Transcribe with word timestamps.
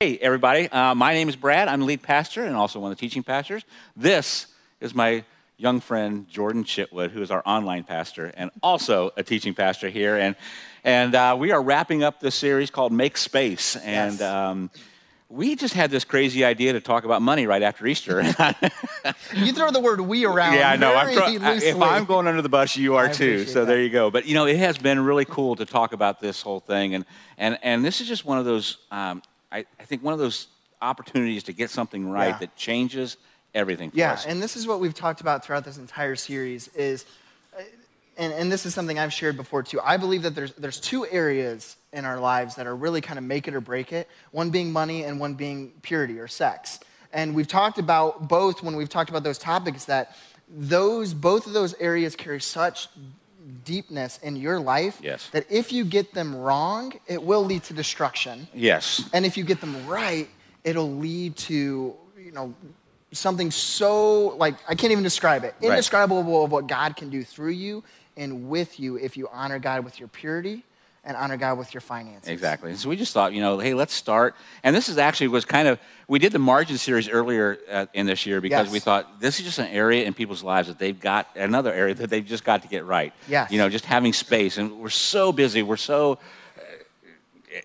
Hey, 0.00 0.16
everybody. 0.18 0.68
Uh, 0.68 0.94
my 0.94 1.12
name 1.12 1.28
is 1.28 1.34
Brad. 1.34 1.66
I'm 1.66 1.80
the 1.80 1.86
lead 1.86 2.02
pastor 2.04 2.44
and 2.44 2.54
also 2.54 2.78
one 2.78 2.92
of 2.92 2.96
the 2.96 3.00
teaching 3.00 3.24
pastors. 3.24 3.64
This 3.96 4.46
is 4.80 4.94
my 4.94 5.24
young 5.56 5.80
friend, 5.80 6.28
Jordan 6.28 6.62
Chitwood, 6.62 7.10
who 7.10 7.20
is 7.20 7.32
our 7.32 7.42
online 7.44 7.82
pastor 7.82 8.30
and 8.36 8.52
also 8.62 9.10
a 9.16 9.24
teaching 9.24 9.54
pastor 9.54 9.88
here. 9.88 10.16
And, 10.16 10.36
and 10.84 11.16
uh, 11.16 11.34
we 11.36 11.50
are 11.50 11.60
wrapping 11.60 12.04
up 12.04 12.20
this 12.20 12.36
series 12.36 12.70
called 12.70 12.92
Make 12.92 13.16
Space. 13.16 13.74
And 13.74 14.20
Yes. 14.20 14.22
um, 14.22 14.70
we 15.28 15.56
just 15.56 15.74
had 15.74 15.90
this 15.90 16.04
crazy 16.04 16.44
idea 16.44 16.74
to 16.74 16.80
talk 16.80 17.02
about 17.04 17.20
money 17.20 17.48
right 17.48 17.64
after 17.64 17.84
Easter. 17.84 18.22
You 19.34 19.52
throw 19.52 19.72
the 19.72 19.80
word 19.80 20.00
"we" 20.00 20.24
around. 20.24 20.54
yeah, 20.54 20.70
I 20.70 20.76
know. 20.76 20.94
I'm 20.94 21.42
I- 21.42 21.56
if 21.56 21.74
I'm 21.82 22.04
going 22.04 22.28
under 22.28 22.40
the 22.40 22.48
bus, 22.48 22.76
you 22.76 22.94
are 22.94 23.06
I 23.06 23.12
too. 23.12 23.44
So 23.46 23.64
there 23.64 23.82
you 23.82 23.90
go. 23.90 24.12
But 24.12 24.26
you 24.26 24.34
know, 24.34 24.46
it 24.46 24.58
has 24.58 24.78
been 24.78 25.00
really 25.00 25.24
cool 25.24 25.56
to 25.56 25.66
talk 25.66 25.92
about 25.92 26.20
this 26.20 26.40
whole 26.40 26.60
thing, 26.60 26.94
and 26.94 27.04
and 27.36 27.58
and 27.62 27.84
this 27.84 28.00
is 28.00 28.06
just 28.06 28.24
one 28.24 28.38
of 28.38 28.44
those. 28.44 28.78
Um, 28.92 29.22
I, 29.50 29.64
I 29.80 29.84
think 29.84 30.02
one 30.02 30.12
of 30.12 30.18
those 30.18 30.48
opportunities 30.80 31.42
to 31.44 31.52
get 31.52 31.70
something 31.70 32.08
right 32.08 32.28
Yeah. 32.28 32.38
that 32.38 32.56
changes 32.56 33.16
everything 33.54 33.90
for 33.90 33.96
Yeah, 33.96 34.12
us. 34.12 34.26
and 34.26 34.42
this 34.42 34.56
is 34.56 34.66
what 34.66 34.80
we've 34.80 34.94
talked 34.94 35.20
about 35.20 35.44
throughout 35.44 35.64
this 35.64 35.78
entire 35.78 36.16
series 36.16 36.68
is, 36.68 37.04
uh, 37.56 37.62
and, 38.16 38.32
and 38.32 38.52
this 38.52 38.66
is 38.66 38.74
something 38.74 38.98
I've 38.98 39.12
shared 39.12 39.36
before 39.36 39.62
too. 39.62 39.80
I 39.82 39.96
believe 39.96 40.22
that 40.22 40.34
there's, 40.34 40.52
there's 40.54 40.78
two 40.78 41.06
areas 41.06 41.76
in 41.92 42.04
our 42.04 42.20
lives 42.20 42.56
that 42.56 42.66
are 42.66 42.76
really 42.76 43.00
kind 43.00 43.18
of 43.18 43.24
make 43.24 43.48
it 43.48 43.54
or 43.54 43.60
break 43.60 43.92
it, 43.92 44.08
one 44.30 44.50
being 44.50 44.70
money 44.70 45.04
and 45.04 45.18
one 45.18 45.34
being 45.34 45.72
purity 45.82 46.20
or 46.20 46.28
sex. 46.28 46.78
And 47.12 47.34
we've 47.34 47.48
talked 47.48 47.78
about 47.78 48.28
both 48.28 48.62
when 48.62 48.76
we've 48.76 48.88
talked 48.90 49.08
about 49.08 49.22
those 49.24 49.38
topics 49.38 49.86
that 49.86 50.14
those, 50.50 51.14
both 51.14 51.46
of 51.46 51.54
those 51.54 51.74
areas 51.80 52.14
carry 52.14 52.40
such 52.40 52.88
deepness 53.64 54.18
in 54.22 54.36
your 54.36 54.60
life 54.60 54.98
Yes. 55.02 55.28
that 55.32 55.50
if 55.50 55.72
you 55.72 55.84
get 55.84 56.12
them 56.14 56.34
wrong, 56.36 56.92
it 57.06 57.22
will 57.22 57.44
lead 57.44 57.62
to 57.64 57.74
destruction. 57.74 58.48
yes. 58.54 59.08
And 59.12 59.24
if 59.24 59.36
you 59.36 59.44
get 59.44 59.60
them 59.60 59.86
right, 59.86 60.28
it'll 60.64 60.92
lead 60.96 61.36
to, 61.36 61.94
you 62.18 62.32
know, 62.32 62.54
something 63.12 63.50
so 63.50 64.36
like 64.36 64.54
I 64.68 64.74
can't 64.74 64.92
even 64.92 65.04
describe 65.04 65.44
it. 65.44 65.54
Right. 65.60 65.70
Indescribable 65.70 66.44
of 66.44 66.50
what 66.52 66.66
God 66.66 66.96
can 66.96 67.08
do 67.10 67.24
through 67.24 67.52
you 67.52 67.82
and 68.16 68.48
with 68.50 68.78
you 68.78 68.96
if 68.96 69.16
you 69.16 69.28
honor 69.32 69.58
God 69.58 69.84
with 69.84 69.98
your 69.98 70.08
purity 70.08 70.64
and 71.04 71.16
honor 71.16 71.36
God 71.36 71.58
with 71.58 71.72
your 71.72 71.80
finances. 71.80 72.28
Exactly. 72.28 72.74
So 72.76 72.88
we 72.88 72.96
just 72.96 73.12
thought, 73.12 73.32
you 73.32 73.40
know, 73.40 73.58
hey, 73.58 73.74
let's 73.74 73.94
start. 73.94 74.34
And 74.62 74.74
this 74.74 74.88
is 74.88 74.98
actually 74.98 75.28
was 75.28 75.44
kind 75.44 75.68
of 75.68 75.78
we 76.06 76.18
did 76.18 76.32
the 76.32 76.38
margin 76.38 76.76
series 76.78 77.08
earlier 77.08 77.58
uh, 77.70 77.86
in 77.94 78.06
this 78.06 78.26
year 78.26 78.40
because 78.40 78.66
Yes. 78.66 78.72
we 78.72 78.80
thought 78.80 79.20
this 79.20 79.38
is 79.38 79.44
just 79.46 79.58
an 79.58 79.68
area 79.68 80.04
in 80.04 80.14
people's 80.14 80.42
lives 80.42 80.68
that 80.68 80.78
they've 80.78 80.98
got 80.98 81.28
another 81.36 81.72
area 81.72 81.94
that 81.94 82.10
they've 82.10 82.26
just 82.26 82.44
got 82.44 82.62
to 82.62 82.68
get 82.68 82.84
right. 82.84 83.12
Yes. 83.28 83.50
You 83.50 83.58
know, 83.58 83.68
just 83.68 83.84
having 83.84 84.12
space, 84.12 84.58
and 84.58 84.78
we're 84.80 84.88
so 84.90 85.32
busy. 85.32 85.62
We're 85.62 85.76
so 85.76 86.18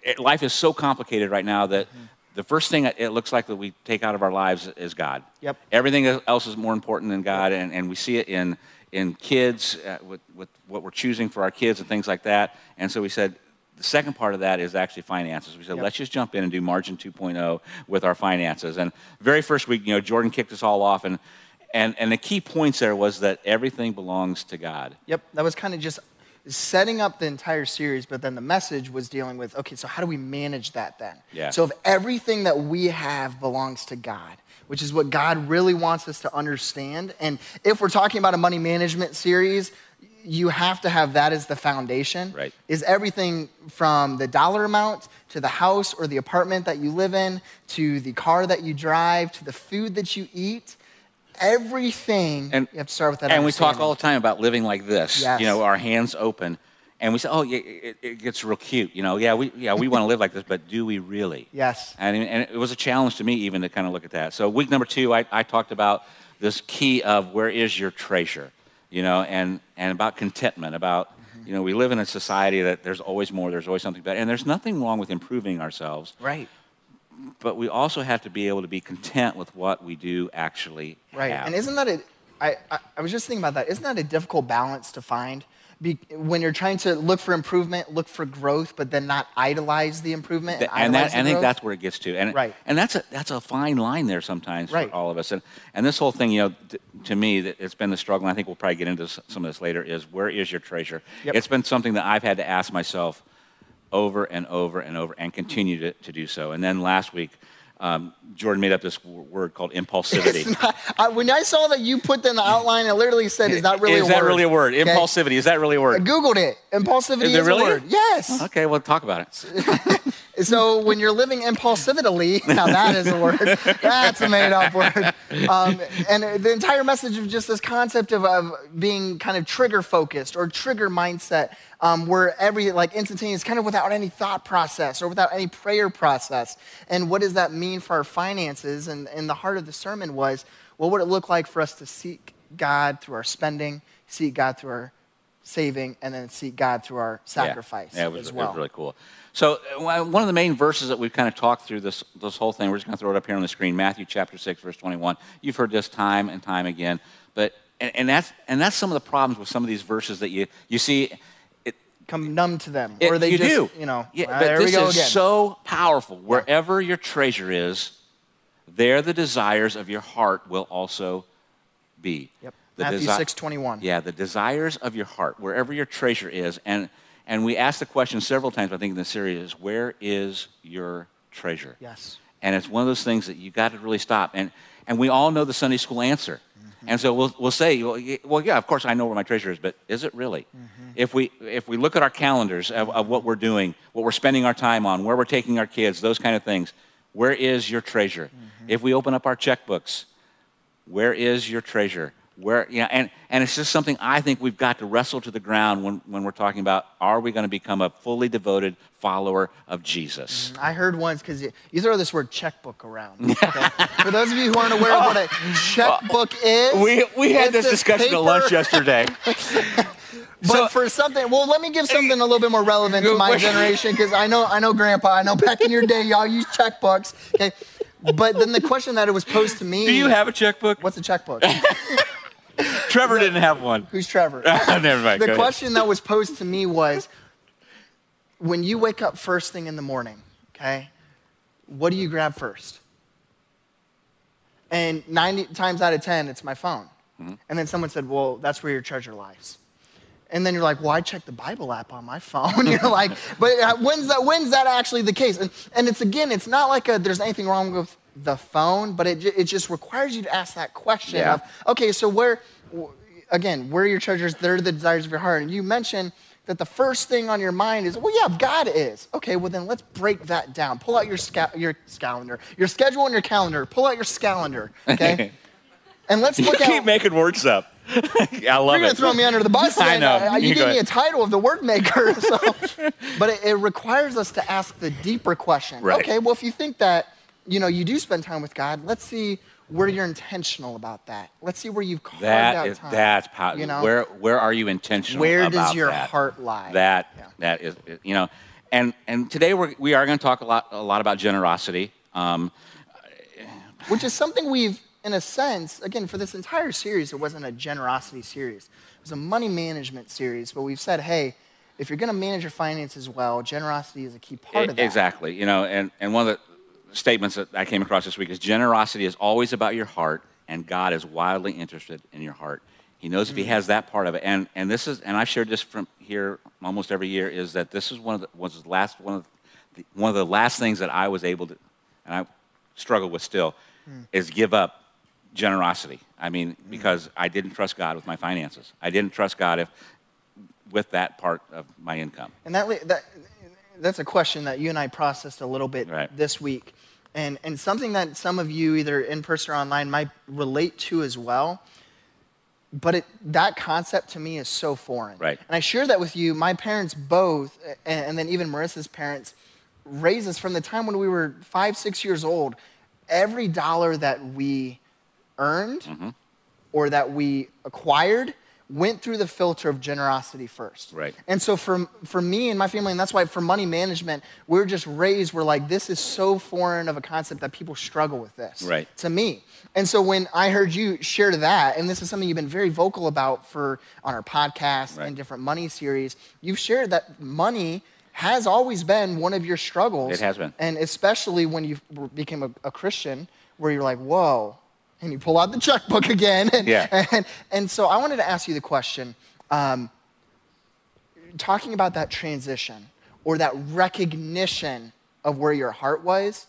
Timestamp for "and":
7.51-7.71, 7.71-7.87, 11.79-11.89, 12.77-12.91, 16.43-16.51, 18.77-18.91, 21.05-21.17, 21.73-21.95, 21.97-22.11, 37.19-37.39, 52.53-52.67, 53.31-53.43, 57.03-57.11, 61.99-62.15, 62.15-62.47, 69.23-69.59, 69.75-69.91, 74.17-74.29, 81.47-81.55, 90.61-90.69, 90.73-90.95, 92.17-92.33, 92.65-92.77, 95.33-95.41, 95.73-95.85, 98.27-98.31, 104.23-104.47, 104.79-104.97, 105.17-105.33, 106.53-106.63, 126.09-126.23, 136.87-137.11, 138.87-139.07, 139.09-139.29, 146.01-146.13, 156.29-156.41, 157.81-157.95, 157.95-158.09, 158.47-158.61, 176.65-176.89, 177.25-177.45, 182.41-182.55, 184.33-184.51, 184.87-184.97, 186.89-186.99, 202.91-203.09, 203.29-203.43, 244.69-245.07, 247.47-247.59, 250.31-250.45, 255.37-255.51, 255.75-255.87, 265.41-265.51, 273.05-273.13, 276.09-276.21, 279.95-280.01, 298.71-298.93, 299.07-299.31, 315.65-315.91, 315.99-316.13, 320.47-320.65, 324.23-324.47, 324.55-324.71, 325.01-325.17, 332.05-332.15, 342.45-342.55, 344.69-344.77, 347.15-347.37, 347.43-347.59, 355.47-355.55, 357.85-358.05, 358.05-358.17, 371.27-371.39, 372.49-372.57, 372.91-372.99, 379.75-379.87, 381.77-381.87, 385.07-385.15, 390.57-390.77, 395.03-395.11, 396.53-396.67, 397.11-397.25, 397.51-397.69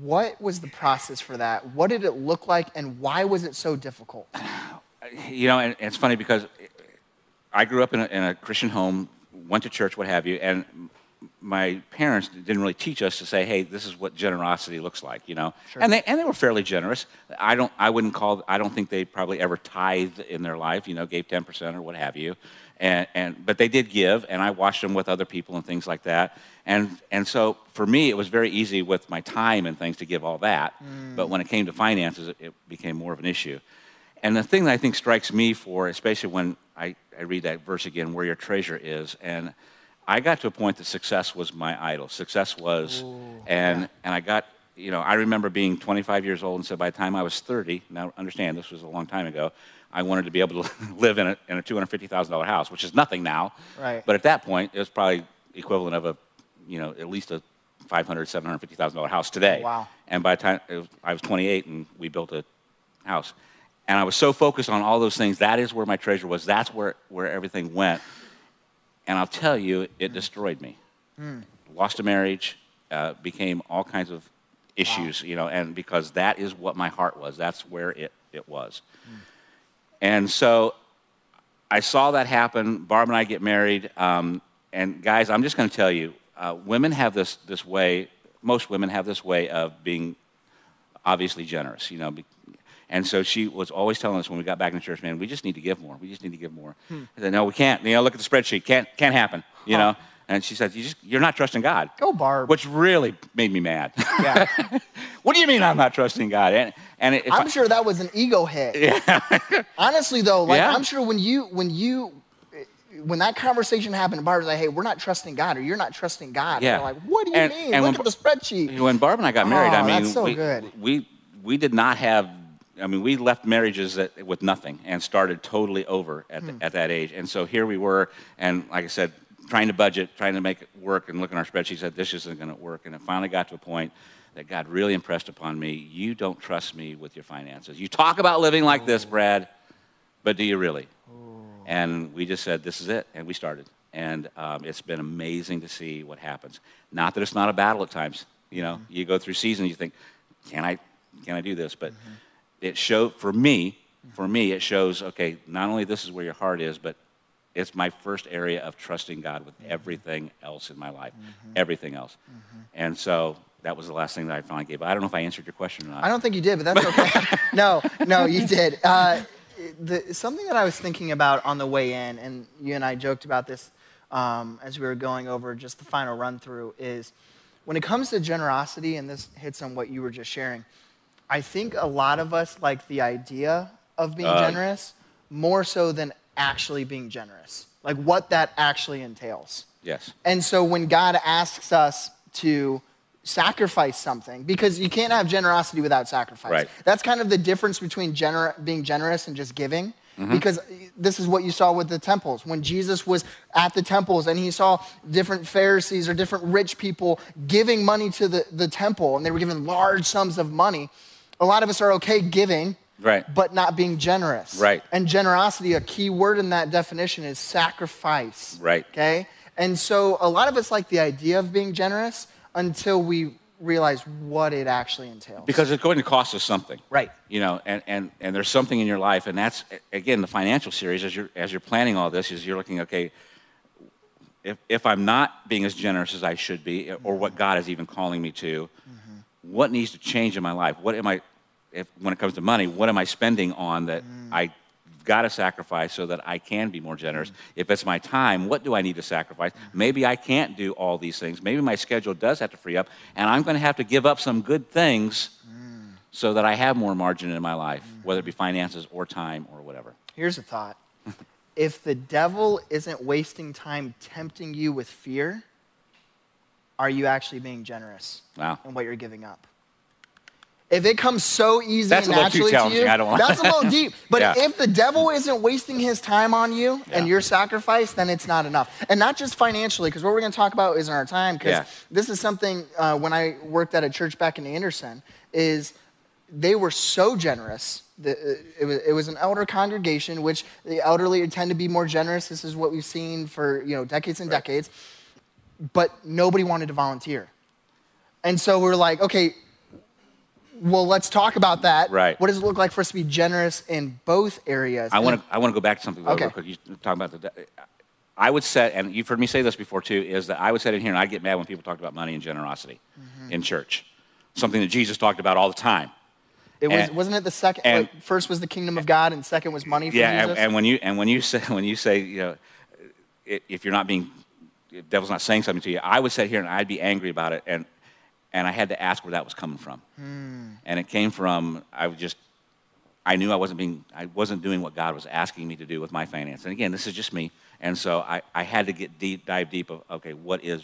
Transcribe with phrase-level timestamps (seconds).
[0.00, 1.66] what was the process for that?
[1.68, 4.28] What did it look like, and why was it so difficult?
[5.28, 6.46] you know, and it's funny because
[7.52, 9.08] I grew up in a, in a Christian home,
[9.48, 10.64] went to church, what have you, and
[11.40, 15.22] my parents didn't really teach us to say, "Hey, this is what generosity looks like,"
[15.26, 15.52] you know.
[15.72, 15.82] Sure.
[15.82, 17.06] And they and they were fairly generous.
[17.38, 20.88] I don't, I wouldn't call, I don't think they probably ever tithed in their life,
[20.88, 22.36] you know, gave ten percent or what have you,
[22.78, 25.86] and and but they did give, and I watched them with other people and things
[25.86, 29.78] like that, and and so for me, it was very easy with my time and
[29.78, 31.16] things to give all that, mm.
[31.16, 33.58] but when it came to finances, it, it became more of an issue.
[34.22, 37.64] And the thing that I think strikes me for, especially when I, I read that
[37.64, 39.54] verse again, where your treasure is, and
[40.08, 42.08] I got to a point that success was my idol.
[42.08, 43.04] Success was,
[43.46, 46.88] and and I got, you know, I remember being 25 years old and said by
[46.88, 49.52] the time I was 30, now understand this was a long time ago,
[49.92, 52.94] I wanted to be able to live in a, in a $250,000 house, which is
[52.94, 53.52] nothing now.
[53.78, 54.02] Right.
[54.06, 55.24] But at that point, it was probably
[55.54, 56.16] equivalent of a,
[56.66, 57.42] you know, at least a
[57.88, 59.60] 500, 750,000 dollar house today.
[59.62, 59.88] Wow.
[60.06, 62.44] And by the time it was, I was 28 and we built a
[63.04, 63.34] house.
[63.86, 65.38] And I was so focused on all those things.
[65.38, 66.46] That is where my treasure was.
[66.46, 68.00] That's where, where everything went.
[69.08, 70.76] And I'll tell you, it destroyed me.
[71.74, 72.58] Lost a marriage,
[72.90, 74.28] uh, became all kinds of
[74.76, 77.36] issues, you know, and because that is what my heart was.
[77.36, 78.82] That's where it, it was.
[80.00, 80.74] And so
[81.70, 82.84] I saw that happen.
[82.84, 83.90] Barb and I get married.
[83.96, 84.40] Um,
[84.72, 88.08] and guys, I'm just going to tell you, uh, women have this, this way,
[88.42, 90.14] most women have this way of being
[91.04, 91.90] obviously generous.
[91.90, 92.14] You know,
[92.90, 95.26] And so she was always telling us when we got back in church, man, we
[95.26, 95.96] just need to give more.
[96.00, 96.74] We just need to give more.
[96.88, 97.02] Hmm.
[97.16, 97.82] I said, no, we can't.
[97.84, 98.64] You know, look at the spreadsheet.
[98.64, 99.44] Can't, can't happen.
[99.66, 99.92] You Huh.
[99.92, 99.96] know.
[100.30, 101.88] And she said, you just, you're not trusting God.
[101.98, 102.50] Go Barb.
[102.50, 103.92] Which really made me mad.
[103.96, 104.46] Yeah.
[105.22, 106.52] what do you mean I'm not trusting God?
[106.52, 108.76] And, and if I'm I- sure that was an ego hit.
[108.76, 109.20] Yeah.
[109.78, 110.74] Honestly, though, like Yeah.
[110.74, 112.12] I'm sure when you when you
[113.04, 115.94] when that conversation happened, Barb was like, "Hey, we're not trusting God, or you're not
[115.94, 116.74] trusting God." Yeah.
[116.74, 117.74] And like, "What do you And- mean?
[117.74, 120.02] and Look when at the spreadsheet." when Barb and I got married, I Oh, mean,
[120.02, 120.72] that's so we, good.
[120.80, 121.08] we
[121.42, 122.28] we did not have.
[122.80, 126.58] I mean, we left marriages that, with nothing and started totally over at, Hmm.
[126.58, 127.12] the, at that age.
[127.12, 129.12] And so here we were, and like I said,
[129.48, 132.12] trying to budget, trying to make it work, and looking at our spreadsheet, said this
[132.14, 132.82] isn't going to work.
[132.84, 133.92] And it finally got to a point
[134.34, 135.72] that God really impressed upon me.
[135.72, 137.80] You don't trust me with your finances.
[137.80, 139.48] You talk about living like this, Brad,
[140.22, 140.86] but do you really?
[141.66, 143.06] And we just said, this is it.
[143.14, 143.66] And we started.
[143.92, 146.60] And um, it's been amazing to see what happens.
[146.92, 148.26] Not that it's not a battle at times.
[148.50, 149.92] You know, you go through seasons, you think,
[150.50, 150.78] can I,
[151.24, 151.74] can I do this?
[151.74, 151.92] But
[152.60, 153.78] it showed, for me,
[154.14, 156.96] for me, it shows, okay, not only this is where your heart is, but
[157.54, 161.12] it's my first area of trusting God with everything else in my life,
[161.56, 162.16] everything else.
[162.74, 164.82] And so that was the last thing that I finally gave.
[164.82, 166.04] I don't know if I answered your question or not.
[166.04, 167.36] I don't think you did, but that's okay.
[167.52, 168.78] no, no, you did.
[168.84, 169.22] Uh,
[169.80, 172.94] the, something that I was thinking about on the way in, and you and I
[172.94, 173.70] joked about this
[174.10, 177.12] um, as we were going over just the final run through, is
[177.64, 180.64] when it comes to generosity, and this hits on what you were just sharing,
[181.30, 184.94] I think a lot of us like the idea of being Uh, generous
[185.30, 189.66] more so than actually being generous, like what that actually entails.
[189.82, 190.12] Yes.
[190.24, 192.80] And so when God asks us to
[193.24, 196.50] sacrifice something, because you can't have generosity without sacrifice.
[196.50, 196.68] Right.
[196.84, 199.92] That's kind of the difference between gener- being generous and just giving.
[200.18, 200.32] Mm-hmm.
[200.32, 200.58] Because
[200.96, 202.44] this is what you saw with the temples.
[202.44, 207.20] When Jesus was at the temples and he saw different Pharisees or different rich people
[207.46, 210.90] giving money to the, the temple and they were given large sums of money,
[211.40, 213.24] a lot of us are okay giving, Right.
[213.32, 214.56] but not being generous.
[214.56, 214.82] Right.
[214.90, 218.58] And generosity, a key word in that definition is sacrifice.
[218.60, 218.84] Right.
[218.90, 219.28] Okay?
[219.56, 224.06] And so a lot of us like the idea of being generous until we realize
[224.06, 225.44] what it actually entails.
[225.44, 226.80] Because it's going to cost us something.
[226.90, 227.10] Right.
[227.28, 230.72] You know, and, and, and there's something in your life, and that's, again, the financial
[230.72, 233.10] series, as you're, as you're planning all this, is you're looking, okay,
[234.44, 237.68] if, if I'm not being as generous as I should be, or what God is
[237.68, 239.07] even calling me to, mm-hmm.
[239.50, 240.76] What needs to change in my life?
[240.80, 241.20] What am I,
[241.72, 244.28] if, when it comes to money, what am I spending on that mm.
[244.30, 244.52] I
[245.04, 247.30] got to sacrifice so that I can be more generous?
[247.30, 247.34] Mm.
[247.56, 249.52] If it's my time, what do I need to sacrifice?
[249.72, 251.42] Maybe I can't do all these things.
[251.42, 254.06] Maybe my schedule does have to free up, and I'm going to have to give
[254.06, 255.92] up some good things mm.
[256.12, 258.06] so that I have more margin in my life, mm-hmm.
[258.06, 259.94] whether it be finances or time or whatever.
[260.14, 260.76] Here's a thought.
[261.56, 265.42] if the devil isn't wasting time tempting you with fear,
[266.78, 268.58] are you actually being generous Wow.
[268.64, 269.46] in what you're giving up?
[270.70, 273.08] If it comes so easy That's and a little too naturally to you, I don't
[273.08, 273.94] want- that's a little deep.
[274.10, 274.34] But Yeah.
[274.36, 278.44] if the devil isn't wasting his time on you and your sacrifice, then it's not
[278.44, 278.70] enough.
[278.90, 281.36] And not just financially, because what we're going to talk about isn't our time.
[281.36, 281.64] Because Yeah.
[281.90, 285.72] this is something uh, when I worked at a church back in Anderson is
[286.30, 287.82] they were so generous.
[288.04, 292.28] It, was, it was an elder congregation, which the elderly tend to be more generous.
[292.28, 294.44] This is what we've seen for you know decades and Right.
[294.44, 294.68] decades.
[295.72, 297.28] But nobody wanted to volunteer,
[298.22, 299.34] and so we're like, okay,
[300.60, 301.90] well, let's talk about that.
[301.90, 302.18] Right.
[302.20, 304.90] What does it look like for us to be generous in both areas?
[304.92, 306.46] I want to I want to go back to something real quick.
[306.46, 307.32] You talking about the.
[308.16, 310.60] I would set, and you've heard me say this before too, is that I would
[310.60, 313.32] sit in here and I'd get mad when people talked about money and generosity Mm-hmm.
[313.32, 313.84] in church,
[314.34, 315.90] something that Jesus talked about all the time.
[316.60, 317.64] It was and- wasn't it the second?
[317.64, 320.36] and- like, first was the kingdom of God, and second was money for yeah, and,
[320.38, 322.36] and when you and when you say when you say you know,
[323.24, 324.10] if you're not being,
[324.70, 327.10] the devil's not saying something to you, I would sit here and I'd be angry
[327.10, 327.64] about it, and
[328.32, 330.48] and I had to ask where that was coming from, hmm.
[330.64, 332.16] and it came from I would just.
[333.06, 335.80] I knew I wasn't being, I wasn't doing what God was asking me to do
[335.80, 336.44] with my finance.
[336.44, 337.30] And again, this is just me.
[337.58, 340.62] And so I, I had to get deep, dive deep of, okay, what is,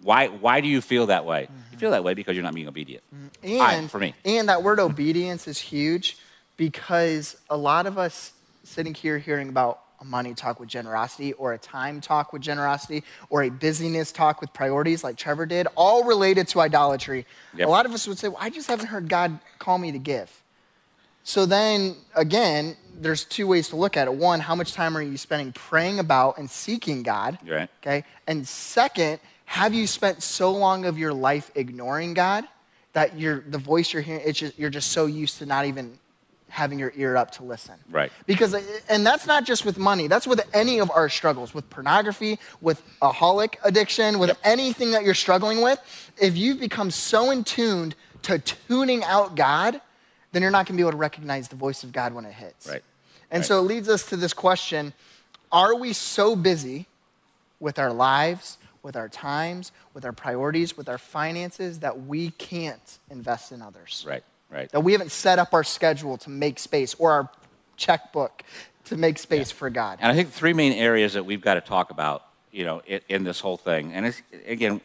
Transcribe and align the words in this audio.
why, 0.00 0.28
why 0.28 0.60
do 0.60 0.68
you 0.68 0.80
feel 0.80 1.06
that 1.06 1.24
way? 1.24 1.40
You 1.40 1.46
mm-hmm. 1.48 1.76
feel 1.78 1.90
that 1.90 2.04
way 2.04 2.14
because 2.14 2.36
you're 2.36 2.44
not 2.44 2.54
being 2.54 2.68
obedient. 2.68 3.02
Mm-hmm. 3.12 3.48
And 3.48 3.62
I- 3.62 3.88
for 3.88 3.98
me. 3.98 4.14
and 4.24 4.48
that 4.48 4.62
word 4.62 4.78
obedience 4.78 5.48
is 5.48 5.58
huge 5.58 6.18
because 6.56 7.36
a 7.50 7.56
lot 7.56 7.86
of 7.86 7.98
us 7.98 8.32
sitting 8.62 8.94
here 8.94 9.18
hearing 9.18 9.48
about 9.48 9.80
a 10.04 10.06
money 10.10 10.34
talk 10.34 10.60
with 10.60 10.68
generosity 10.68 11.32
or 11.34 11.52
a 11.52 11.58
time 11.58 12.00
talk 12.00 12.32
with 12.32 12.42
generosity 12.42 13.02
or 13.30 13.42
a 13.44 13.48
busyness 13.48 14.12
talk 14.12 14.40
with 14.40 14.52
priorities 14.52 15.04
like 15.04 15.16
Trevor 15.16 15.46
did, 15.46 15.66
all 15.74 16.04
related 16.04 16.48
to 16.48 16.60
idolatry. 16.60 17.26
Yep. 17.56 17.66
A 17.66 17.70
lot 17.70 17.86
of 17.86 17.92
us 17.92 18.06
would 18.06 18.18
say, 18.18 18.28
well, 18.28 18.38
I 18.40 18.50
just 18.50 18.68
haven't 18.68 18.86
heard 18.86 19.08
God 19.08 19.38
call 19.58 19.78
me 19.78 19.92
to 19.92 19.98
give. 19.98 20.30
So 21.24 21.46
then 21.46 21.96
again, 22.14 22.76
there's 23.00 23.24
two 23.24 23.46
ways 23.46 23.68
to 23.70 23.76
look 23.76 23.96
at 23.96 24.06
it. 24.06 24.14
One, 24.14 24.40
how 24.40 24.54
much 24.54 24.72
time 24.72 24.96
are 24.96 25.02
you 25.02 25.16
spending 25.16 25.52
praying 25.52 25.98
about 25.98 26.38
and 26.38 26.48
seeking 26.50 27.02
God? 27.02 27.38
Right. 27.46 27.68
Okay. 27.82 28.04
And 28.26 28.46
second, 28.46 29.20
have 29.46 29.74
you 29.74 29.86
spent 29.86 30.22
so 30.22 30.52
long 30.52 30.84
of 30.84 30.98
your 30.98 31.12
life 31.12 31.50
ignoring 31.54 32.14
God 32.14 32.44
that 32.92 33.18
you're, 33.18 33.40
the 33.48 33.58
voice 33.58 33.92
you're 33.92 34.02
hearing, 34.02 34.22
it's 34.24 34.38
just, 34.38 34.58
you're 34.58 34.70
just 34.70 34.92
so 34.92 35.06
used 35.06 35.38
to 35.38 35.46
not 35.46 35.64
even 35.66 35.98
having 36.54 36.78
your 36.78 36.92
ear 36.96 37.16
up 37.16 37.32
to 37.32 37.42
listen? 37.42 37.74
Right. 37.90 38.12
Because, 38.26 38.54
uh, 38.54 38.62
and 38.88 39.04
that's 39.04 39.26
not 39.26 39.44
just 39.44 39.64
with 39.64 39.76
money, 39.76 40.06
that's 40.06 40.26
with 40.26 40.40
any 40.54 40.78
of 40.78 40.88
our 40.92 41.08
struggles, 41.08 41.52
with 41.52 41.68
pornography, 41.68 42.38
with 42.60 42.80
a 43.02 43.10
holic 43.12 43.56
addiction, 43.64 44.20
with 44.20 44.38
anything 44.44 44.92
that 44.92 45.02
you're 45.04 45.14
struggling 45.14 45.62
with. 45.62 45.80
If 46.20 46.36
you've 46.36 46.60
become 46.60 46.92
so 46.92 47.32
in 47.32 47.42
tuned 47.42 47.96
to 48.22 48.38
tuning 48.38 49.02
out 49.02 49.34
God, 49.34 49.80
then 50.30 50.42
you're 50.42 50.52
not 50.52 50.66
going 50.66 50.76
to 50.76 50.80
be 50.80 50.82
able 50.82 50.92
to 50.92 50.96
recognize 50.96 51.48
the 51.48 51.56
voice 51.56 51.82
of 51.82 51.90
God 51.92 52.14
when 52.14 52.24
it 52.24 52.32
hits. 52.32 52.68
Right. 52.68 52.84
And 53.32 53.40
Right. 53.40 53.46
so 53.46 53.58
it 53.58 53.62
leads 53.62 53.88
us 53.88 54.06
to 54.10 54.16
this 54.16 54.32
question 54.32 54.92
Are 55.50 55.74
we 55.74 55.92
so 55.92 56.36
busy 56.36 56.86
with 57.58 57.80
our 57.80 57.92
lives, 57.92 58.58
with 58.82 58.94
our 58.94 59.08
times, 59.08 59.72
with 59.92 60.04
our 60.04 60.12
priorities, 60.12 60.76
with 60.76 60.88
our 60.88 60.98
finances 60.98 61.80
that 61.80 62.02
we 62.06 62.30
can't 62.30 62.98
invest 63.10 63.50
in 63.50 63.60
others? 63.60 64.04
Right. 64.06 64.22
Right. 64.54 64.70
That 64.70 64.80
we 64.80 64.92
haven't 64.92 65.10
set 65.10 65.40
up 65.40 65.52
our 65.52 65.64
schedule 65.64 66.16
to 66.18 66.30
make 66.30 66.60
space 66.60 66.94
or 66.94 67.10
our 67.10 67.28
checkbook 67.76 68.44
to 68.84 68.96
make 68.96 69.18
space 69.18 69.50
for 69.50 69.68
God. 69.68 69.98
And 70.00 70.12
I 70.12 70.14
think 70.14 70.30
three 70.30 70.52
main 70.52 70.72
areas 70.72 71.14
that 71.14 71.26
we've 71.26 71.40
got 71.40 71.54
to 71.54 71.60
talk 71.60 71.90
about, 71.90 72.24
you 72.52 72.64
know, 72.64 72.80
in, 72.86 73.00
in 73.08 73.24
this 73.24 73.40
whole 73.40 73.56
thing, 73.56 73.92
and 73.92 74.06
it's, 74.06 74.22
again, 74.46 74.80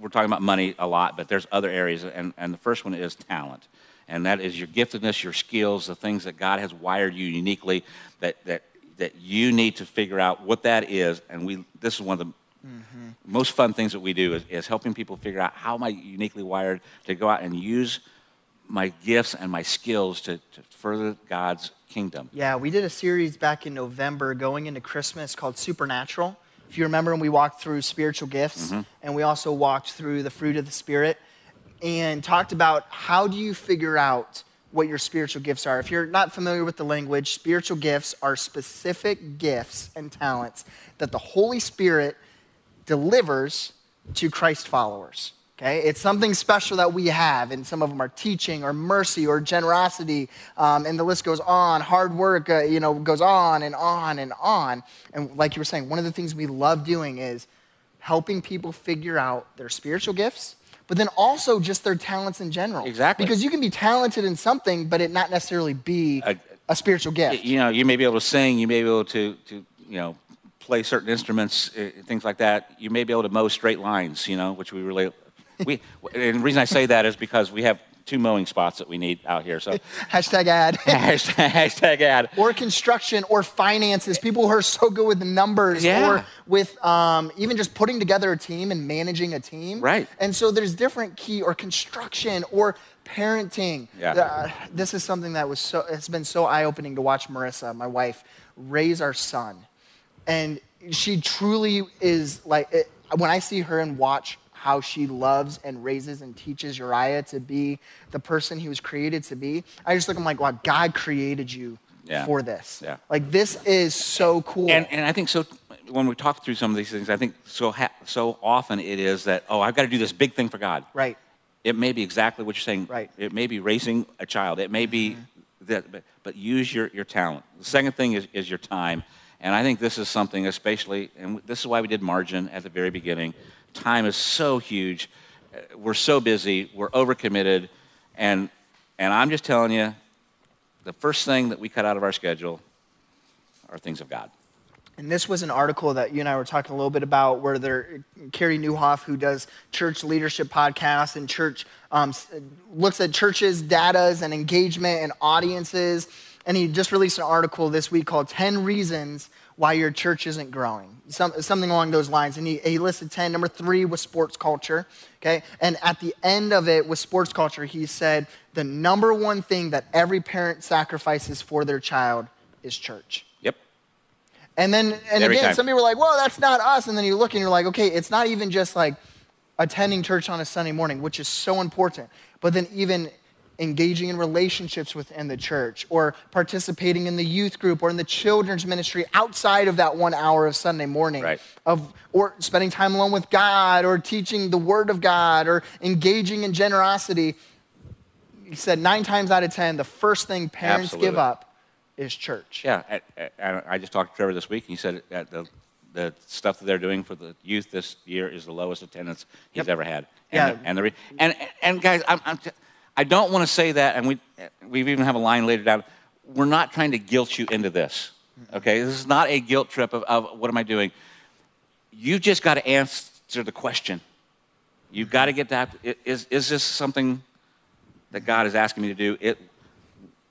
we're 0.00 0.08
talking 0.08 0.30
about 0.30 0.40
money 0.40 0.74
a 0.78 0.86
lot, 0.86 1.18
but 1.18 1.28
there's 1.28 1.46
other 1.52 1.68
areas, 1.68 2.02
and, 2.02 2.32
and 2.38 2.54
the 2.54 2.58
first 2.58 2.86
one 2.86 2.94
is 2.94 3.14
talent. 3.14 3.68
And 4.08 4.24
that 4.24 4.40
is 4.40 4.58
your 4.58 4.68
giftedness, 4.68 5.22
your 5.22 5.34
skills, 5.34 5.88
the 5.88 5.94
things 5.94 6.24
that 6.24 6.38
God 6.38 6.58
has 6.60 6.72
wired 6.72 7.12
you 7.12 7.26
uniquely 7.26 7.84
that, 8.20 8.42
that, 8.46 8.62
that 8.96 9.16
you 9.16 9.52
need 9.52 9.76
to 9.76 9.84
figure 9.84 10.18
out 10.18 10.42
what 10.44 10.62
that 10.62 10.90
is. 10.90 11.20
And 11.28 11.44
we, 11.44 11.62
this 11.78 11.96
is 11.96 12.00
one 12.00 12.18
of 12.18 12.26
the 12.26 12.32
mm-hmm. 12.66 13.08
most 13.26 13.52
fun 13.52 13.74
things 13.74 13.92
that 13.92 14.00
we 14.00 14.14
do 14.14 14.32
is, 14.32 14.44
is 14.48 14.66
helping 14.66 14.94
people 14.94 15.18
figure 15.18 15.40
out 15.40 15.52
how 15.52 15.74
am 15.74 15.82
I 15.82 15.88
uniquely 15.88 16.42
wired 16.42 16.80
to 17.04 17.14
go 17.14 17.28
out 17.28 17.42
and 17.42 17.54
use 17.54 18.00
my 18.68 18.92
gifts 19.04 19.34
and 19.34 19.50
my 19.50 19.62
skills 19.62 20.20
to, 20.22 20.36
to 20.36 20.62
further 20.70 21.16
God's 21.28 21.72
kingdom. 21.88 22.28
Yeah, 22.32 22.56
we 22.56 22.70
did 22.70 22.84
a 22.84 22.90
series 22.90 23.36
back 23.36 23.66
in 23.66 23.74
November 23.74 24.34
going 24.34 24.66
into 24.66 24.80
Christmas 24.80 25.34
called 25.34 25.58
Supernatural. 25.58 26.36
If 26.68 26.76
you 26.76 26.84
remember, 26.84 27.12
when 27.12 27.20
we 27.20 27.30
walked 27.30 27.62
through 27.62 27.80
spiritual 27.82 28.28
gifts 28.28 28.70
mm-hmm. 28.70 28.82
and 29.02 29.14
we 29.14 29.22
also 29.22 29.52
walked 29.52 29.92
through 29.92 30.22
the 30.22 30.30
fruit 30.30 30.56
of 30.56 30.66
the 30.66 30.72
Spirit 30.72 31.16
and 31.82 32.22
talked 32.22 32.52
about 32.52 32.86
how 32.90 33.26
do 33.26 33.36
you 33.36 33.54
figure 33.54 33.96
out 33.96 34.42
what 34.70 34.86
your 34.86 34.98
spiritual 34.98 35.40
gifts 35.40 35.66
are. 35.66 35.80
If 35.80 35.90
you're 35.90 36.06
not 36.06 36.32
familiar 36.32 36.64
with 36.64 36.76
the 36.76 36.84
language, 36.84 37.32
spiritual 37.32 37.78
gifts 37.78 38.14
are 38.20 38.36
specific 38.36 39.38
gifts 39.38 39.90
and 39.96 40.12
talents 40.12 40.66
that 40.98 41.10
the 41.10 41.18
Holy 41.18 41.58
Spirit 41.58 42.16
delivers 42.84 43.72
to 44.14 44.30
Christ 44.30 44.68
followers. 44.68 45.32
Okay, 45.58 45.80
it's 45.80 46.00
something 46.00 46.34
special 46.34 46.76
that 46.76 46.92
we 46.92 47.06
have, 47.08 47.50
and 47.50 47.66
some 47.66 47.82
of 47.82 47.90
them 47.90 48.00
are 48.00 48.08
teaching 48.08 48.62
or 48.62 48.72
mercy 48.72 49.26
or 49.26 49.40
generosity, 49.40 50.28
um, 50.56 50.86
and 50.86 50.96
the 50.96 51.02
list 51.02 51.24
goes 51.24 51.40
on. 51.40 51.80
Hard 51.80 52.14
work, 52.14 52.48
uh, 52.48 52.62
you 52.62 52.78
know, 52.78 52.94
goes 52.94 53.20
on 53.20 53.64
and 53.64 53.74
on 53.74 54.20
and 54.20 54.32
on. 54.40 54.84
And 55.14 55.36
like 55.36 55.56
you 55.56 55.60
were 55.60 55.64
saying, 55.64 55.88
one 55.88 55.98
of 55.98 56.04
the 56.04 56.12
things 56.12 56.32
we 56.32 56.46
love 56.46 56.84
doing 56.84 57.18
is 57.18 57.48
helping 57.98 58.40
people 58.40 58.70
figure 58.70 59.18
out 59.18 59.56
their 59.56 59.68
spiritual 59.68 60.14
gifts, 60.14 60.54
but 60.86 60.96
then 60.96 61.08
also 61.16 61.58
just 61.58 61.82
their 61.82 61.96
talents 61.96 62.40
in 62.40 62.52
general. 62.52 62.86
Exactly. 62.86 63.26
Because 63.26 63.42
you 63.42 63.50
can 63.50 63.60
be 63.60 63.68
talented 63.68 64.24
in 64.24 64.36
something, 64.36 64.88
but 64.88 65.00
it 65.00 65.10
not 65.10 65.28
necessarily 65.28 65.74
be 65.74 66.22
A- 66.24 66.36
a 66.68 66.76
spiritual 66.76 67.10
gift. 67.10 67.44
you 67.44 67.58
know, 67.58 67.68
you 67.68 67.84
may 67.84 67.96
be 67.96 68.04
able 68.04 68.14
to 68.14 68.20
sing, 68.20 68.60
you 68.60 68.68
may 68.68 68.80
be 68.80 68.88
able 68.88 69.04
to, 69.06 69.34
to 69.46 69.66
you 69.88 69.96
know, 69.96 70.16
play 70.60 70.84
certain 70.84 71.08
instruments, 71.08 71.76
uh, 71.76 71.90
things 72.04 72.24
like 72.24 72.36
that. 72.36 72.70
You 72.78 72.90
may 72.90 73.02
be 73.02 73.12
able 73.12 73.24
to 73.24 73.28
mow 73.28 73.48
straight 73.48 73.80
lines, 73.80 74.28
you 74.28 74.36
know, 74.36 74.52
which 74.52 74.72
we 74.72 74.82
really, 74.82 75.10
we, 75.64 75.80
and 76.14 76.36
the 76.36 76.40
reason 76.40 76.60
I 76.60 76.64
say 76.64 76.86
that 76.86 77.06
is 77.06 77.16
because 77.16 77.50
we 77.50 77.62
have 77.64 77.78
two 78.06 78.18
mowing 78.18 78.46
spots 78.46 78.78
that 78.78 78.88
we 78.88 78.96
need 78.96 79.20
out 79.26 79.44
here. 79.44 79.60
So 79.60 79.72
Hashtag 80.10 80.46
ad. 80.46 80.76
hashtag, 80.78 81.50
hashtag 81.50 82.00
ad. 82.00 82.30
or 82.38 82.54
construction 82.54 83.22
or 83.28 83.42
finances 83.42 84.18
people 84.18 84.44
who 84.44 84.52
are 84.54 84.62
so 84.62 84.88
good 84.88 85.06
with 85.06 85.22
numbers 85.22 85.84
Yeah. 85.84 86.08
or 86.10 86.24
with 86.46 86.82
um, 86.82 87.30
even 87.36 87.58
just 87.58 87.74
putting 87.74 87.98
together 87.98 88.32
a 88.32 88.36
team 88.38 88.70
and 88.72 88.88
managing 88.88 89.34
a 89.34 89.40
team 89.40 89.80
Right. 89.80 90.08
and 90.18 90.34
so 90.34 90.50
there's 90.50 90.74
different 90.74 91.18
key 91.18 91.42
or 91.42 91.54
construction 91.54 92.44
or 92.50 92.76
parenting 93.04 93.88
Yeah. 93.98 94.12
Uh, 94.12 94.50
this 94.72 94.94
is 94.94 95.04
something 95.04 95.34
that 95.34 95.46
was 95.48 95.60
so 95.60 95.84
it's 95.90 96.08
been 96.08 96.24
so 96.24 96.46
eye-opening 96.46 96.94
to 96.96 97.02
watch 97.02 97.28
marissa 97.28 97.74
my 97.74 97.86
wife 97.86 98.24
raise 98.56 99.00
our 99.02 99.12
son 99.14 99.58
and 100.26 100.60
she 100.92 101.20
truly 101.20 101.82
is 102.00 102.44
like 102.46 102.72
it, 102.72 102.90
when 103.16 103.30
i 103.30 103.38
see 103.38 103.60
her 103.60 103.80
and 103.80 103.98
watch 103.98 104.38
how 104.58 104.80
she 104.80 105.06
loves 105.06 105.60
and 105.64 105.82
raises 105.84 106.22
and 106.22 106.36
teaches 106.36 106.78
uriah 106.78 107.22
to 107.22 107.38
be 107.40 107.78
the 108.10 108.18
person 108.18 108.58
he 108.58 108.68
was 108.68 108.80
created 108.80 109.22
to 109.22 109.36
be 109.36 109.62
i 109.86 109.94
just 109.94 110.08
look 110.08 110.16
I'm 110.16 110.24
like 110.24 110.40
wow 110.40 110.52
god 110.62 110.94
created 110.94 111.52
you 111.52 111.78
Yeah. 112.04 112.26
for 112.26 112.42
this 112.42 112.82
Yeah. 112.84 112.96
like 113.08 113.30
this 113.30 113.50
is 113.64 113.94
so 113.94 114.42
cool 114.42 114.70
And, 114.70 114.86
and 114.90 115.04
I 115.04 115.12
think 115.12 115.28
so, 115.28 115.44
when 115.90 116.06
we 116.06 116.14
talk 116.14 116.44
through 116.44 116.54
some 116.56 116.70
of 116.70 116.76
these 116.76 116.90
things, 116.90 117.08
I 117.08 117.16
think 117.16 117.34
so, 117.44 117.70
ha- 117.72 117.96
so 118.04 118.38
often 118.42 118.78
it 118.78 118.98
is 118.98 119.24
that, 119.24 119.44
oh, 119.48 119.60
I've 119.60 119.74
got 119.74 119.82
to 119.82 119.88
do 119.88 119.98
this 119.98 120.12
big 120.12 120.34
thing 120.34 120.48
for 120.48 120.58
God. 120.58 120.84
right 120.94 121.16
It 121.64 121.76
may 121.76 121.92
be 121.92 122.02
exactly 122.02 122.44
what 122.44 122.56
you're 122.56 122.68
saying. 122.70 122.86
Right. 122.90 123.10
It 123.16 123.32
may 123.32 123.46
be 123.46 123.58
raising 123.60 124.06
a 124.18 124.26
child. 124.26 124.58
It 124.58 124.70
may 124.70 124.86
be 124.86 125.10
mm-hmm. 125.10 125.66
that, 125.70 125.90
but, 125.92 126.02
but 126.24 126.36
use 126.36 126.72
your, 126.74 126.88
your 126.88 127.04
talent. 127.04 127.44
The 127.58 127.64
second 127.64 127.92
thing 127.98 128.12
is, 128.12 128.26
is 128.32 128.48
your 128.48 128.58
time. 128.58 129.02
And 129.40 129.54
I 129.54 129.62
think 129.62 129.78
this 129.78 129.98
is 129.98 130.08
something, 130.08 130.46
especially, 130.46 131.10
and 131.16 131.40
this 131.46 131.60
is 131.60 131.66
why 131.66 131.80
we 131.80 131.88
did 131.88 132.02
margin 132.02 132.48
at 132.50 132.62
the 132.64 132.68
very 132.68 132.90
beginning. 132.90 133.34
Time 133.74 134.06
is 134.06 134.16
so 134.16 134.58
huge. 134.58 135.08
We're 135.76 135.94
so 135.94 136.20
busy. 136.20 136.70
We're 136.74 136.90
overcommitted. 136.90 137.68
And, 138.16 138.48
and 138.98 139.12
I'm 139.12 139.30
just 139.30 139.44
telling 139.44 139.72
you, 139.72 139.94
the 140.84 140.92
first 140.92 141.24
thing 141.24 141.50
that 141.50 141.58
we 141.58 141.68
cut 141.68 141.84
out 141.84 141.96
of 141.96 142.02
our 142.02 142.12
schedule 142.12 142.60
are 143.68 143.78
things 143.78 144.00
of 144.00 144.08
God. 144.08 144.30
And 144.98 145.10
this 145.12 145.28
was 145.28 145.44
an 145.44 145.50
article 145.50 145.94
that 145.94 146.12
you 146.12 146.18
and 146.18 146.28
I 146.28 146.36
were 146.36 146.44
talking 146.44 146.72
a 146.72 146.76
little 146.76 146.90
bit 146.90 147.04
about, 147.04 147.40
where 147.40 147.56
there, 147.56 148.02
Carey 148.32 148.58
Nieuwhof, 148.58 149.04
who 149.04 149.16
does 149.16 149.46
church 149.70 150.02
leadership 150.02 150.48
podcasts 150.48 151.14
and 151.14 151.28
church 151.28 151.66
um, 151.92 152.12
looks 152.74 153.00
at 153.00 153.12
churches, 153.12 153.62
datas, 153.62 154.22
and 154.22 154.34
engagement 154.34 155.02
and 155.02 155.12
audiences, 155.20 156.08
and 156.46 156.56
he 156.56 156.66
just 156.66 156.90
released 156.90 157.18
an 157.18 157.24
article 157.24 157.70
this 157.70 157.92
week 157.92 158.06
called 158.06 158.28
"10 158.28 158.64
Reasons 158.64 159.30
Why 159.58 159.74
Your 159.74 159.90
Church 159.90 160.26
Isn't 160.26 160.50
Growing," 160.50 160.96
Some, 161.08 161.32
something 161.42 161.68
along 161.68 161.90
those 161.90 162.08
lines. 162.08 162.38
And 162.38 162.46
he, 162.46 162.58
he 162.58 162.78
listed 162.78 163.10
10. 163.10 163.32
Number 163.32 163.48
three 163.48 163.84
was 163.84 164.00
sports 164.00 164.36
culture. 164.36 164.86
Okay, 165.20 165.42
and 165.60 165.76
at 165.82 166.00
the 166.00 166.14
end 166.22 166.52
of 166.54 166.68
it 166.68 166.88
with 166.88 166.98
sports 166.98 167.32
culture, 167.32 167.66
he 167.66 167.84
said 167.84 168.26
the 168.54 168.64
number 168.64 169.12
one 169.12 169.42
thing 169.42 169.70
that 169.70 169.84
every 169.92 170.20
parent 170.20 170.64
sacrifices 170.64 171.42
for 171.42 171.64
their 171.64 171.80
child 171.80 172.28
is 172.62 172.76
church. 172.76 173.26
Yep. 173.42 173.56
And 174.56 174.72
then, 174.72 174.98
and 175.12 175.22
Every 175.22 175.36
again, 175.36 175.48
time. 175.48 175.54
some 175.54 175.66
people 175.66 175.76
were 175.76 175.82
like, 175.82 175.98
well, 175.98 176.16
that's 176.16 176.38
not 176.38 176.60
us. 176.60 176.88
And 176.88 176.96
then 176.96 177.04
you 177.04 177.16
look 177.16 177.34
and 177.34 177.40
you're 177.40 177.50
like, 177.50 177.66
okay, 177.66 177.88
it's 177.88 178.10
not 178.10 178.26
even 178.26 178.50
just 178.50 178.74
like 178.74 178.94
attending 179.58 180.02
church 180.02 180.28
on 180.28 180.40
a 180.40 180.44
Sunday 180.44 180.72
morning, 180.72 181.02
which 181.02 181.18
is 181.18 181.28
so 181.28 181.60
important, 181.60 182.08
but 182.40 182.52
then 182.52 182.66
even 182.72 183.10
engaging 183.58 184.08
in 184.08 184.16
relationships 184.16 184.94
within 184.94 185.26
the 185.28 185.36
church 185.36 185.86
or 185.90 186.14
participating 186.30 187.06
in 187.06 187.16
the 187.16 187.24
youth 187.24 187.58
group 187.58 187.82
or 187.82 187.90
in 187.90 187.96
the 187.96 188.04
children's 188.04 188.64
ministry 188.64 189.04
outside 189.14 189.66
of 189.66 189.76
that 189.76 189.96
one 189.96 190.14
hour 190.14 190.46
of 190.46 190.54
Sunday 190.54 190.86
morning. 190.86 191.22
Right. 191.22 191.40
Of, 191.66 191.92
or 192.12 192.34
spending 192.38 192.70
time 192.70 192.94
alone 192.94 193.10
with 193.10 193.28
God 193.30 193.84
or 193.84 193.98
teaching 193.98 194.50
the 194.50 194.58
word 194.58 194.90
of 194.90 195.00
God 195.00 195.48
or 195.48 195.62
engaging 195.80 196.44
in 196.44 196.52
generosity. 196.52 197.34
He 198.44 198.54
said 198.54 198.78
nine 198.78 199.02
times 199.02 199.30
out 199.30 199.42
of 199.42 199.52
10, 199.52 199.76
the 199.76 199.84
first 199.84 200.26
thing 200.28 200.48
parents 200.48 200.94
give 200.94 201.18
up 201.18 201.52
is 201.96 202.14
church. 202.14 202.62
Yeah, 202.64 202.82
I, 202.88 203.00
I, 203.42 203.62
I 203.70 203.78
just 203.78 203.92
talked 203.92 204.12
to 204.12 204.16
Trevor 204.16 204.32
this 204.32 204.48
week, 204.48 204.64
and 204.64 204.70
he 204.70 204.76
said 204.76 205.02
that 205.10 205.30
the, 205.30 205.46
the 205.92 206.14
stuff 206.26 206.60
that 206.60 206.64
they're 206.64 206.78
doing 206.78 207.02
for 207.02 207.16
the 207.16 207.34
youth 207.42 207.70
this 207.70 207.96
year 208.06 208.28
is 208.28 208.46
the 208.46 208.52
lowest 208.52 208.82
attendance 208.82 209.26
he's 209.50 209.62
Yep. 209.66 209.68
ever 209.68 209.84
had. 209.84 210.06
Yeah. 210.32 210.50
And, 210.50 210.58
the, 210.58 210.66
and, 210.68 210.78
the 210.78 210.92
and, 211.18 211.36
and 211.60 211.82
guys, 211.82 212.02
I'm, 212.06 212.20
I'm 212.24 212.38
t- 212.38 212.50
I 212.98 213.04
don't 213.04 213.30
want 213.30 213.46
to 213.46 213.46
say 213.46 213.70
that, 213.70 213.94
and 213.94 214.08
we, 214.08 214.18
we 214.68 214.80
even 214.80 215.04
have 215.04 215.14
a 215.14 215.20
line 215.20 215.46
later 215.46 215.62
down. 215.62 215.84
We're 216.34 216.46
not 216.46 216.72
trying 216.72 216.90
to 216.90 216.98
guilt 216.98 217.38
you 217.38 217.46
into 217.48 217.70
this, 217.70 218.10
okay? 218.52 218.82
This 218.82 218.98
is 218.98 219.06
not 219.06 219.30
a 219.30 219.38
guilt 219.38 219.70
trip 219.70 219.92
of, 219.92 220.02
of 220.02 220.36
what 220.36 220.50
am 220.50 220.56
I 220.56 220.64
doing. 220.64 220.90
You 221.92 222.18
just 222.18 222.42
got 222.42 222.54
to 222.54 222.66
answer 222.66 223.44
the 223.44 223.52
question. 223.52 224.00
You've 224.90 225.10
got 225.10 225.26
to 225.26 225.32
get 225.32 225.50
that. 225.50 225.76
Is, 226.04 226.26
is 226.28 226.48
this 226.48 226.64
something 226.64 227.22
that 228.10 228.26
God 228.26 228.48
is 228.48 228.56
asking 228.56 228.82
me 228.82 228.88
to 228.88 228.94
do? 228.94 229.16
It, 229.20 229.38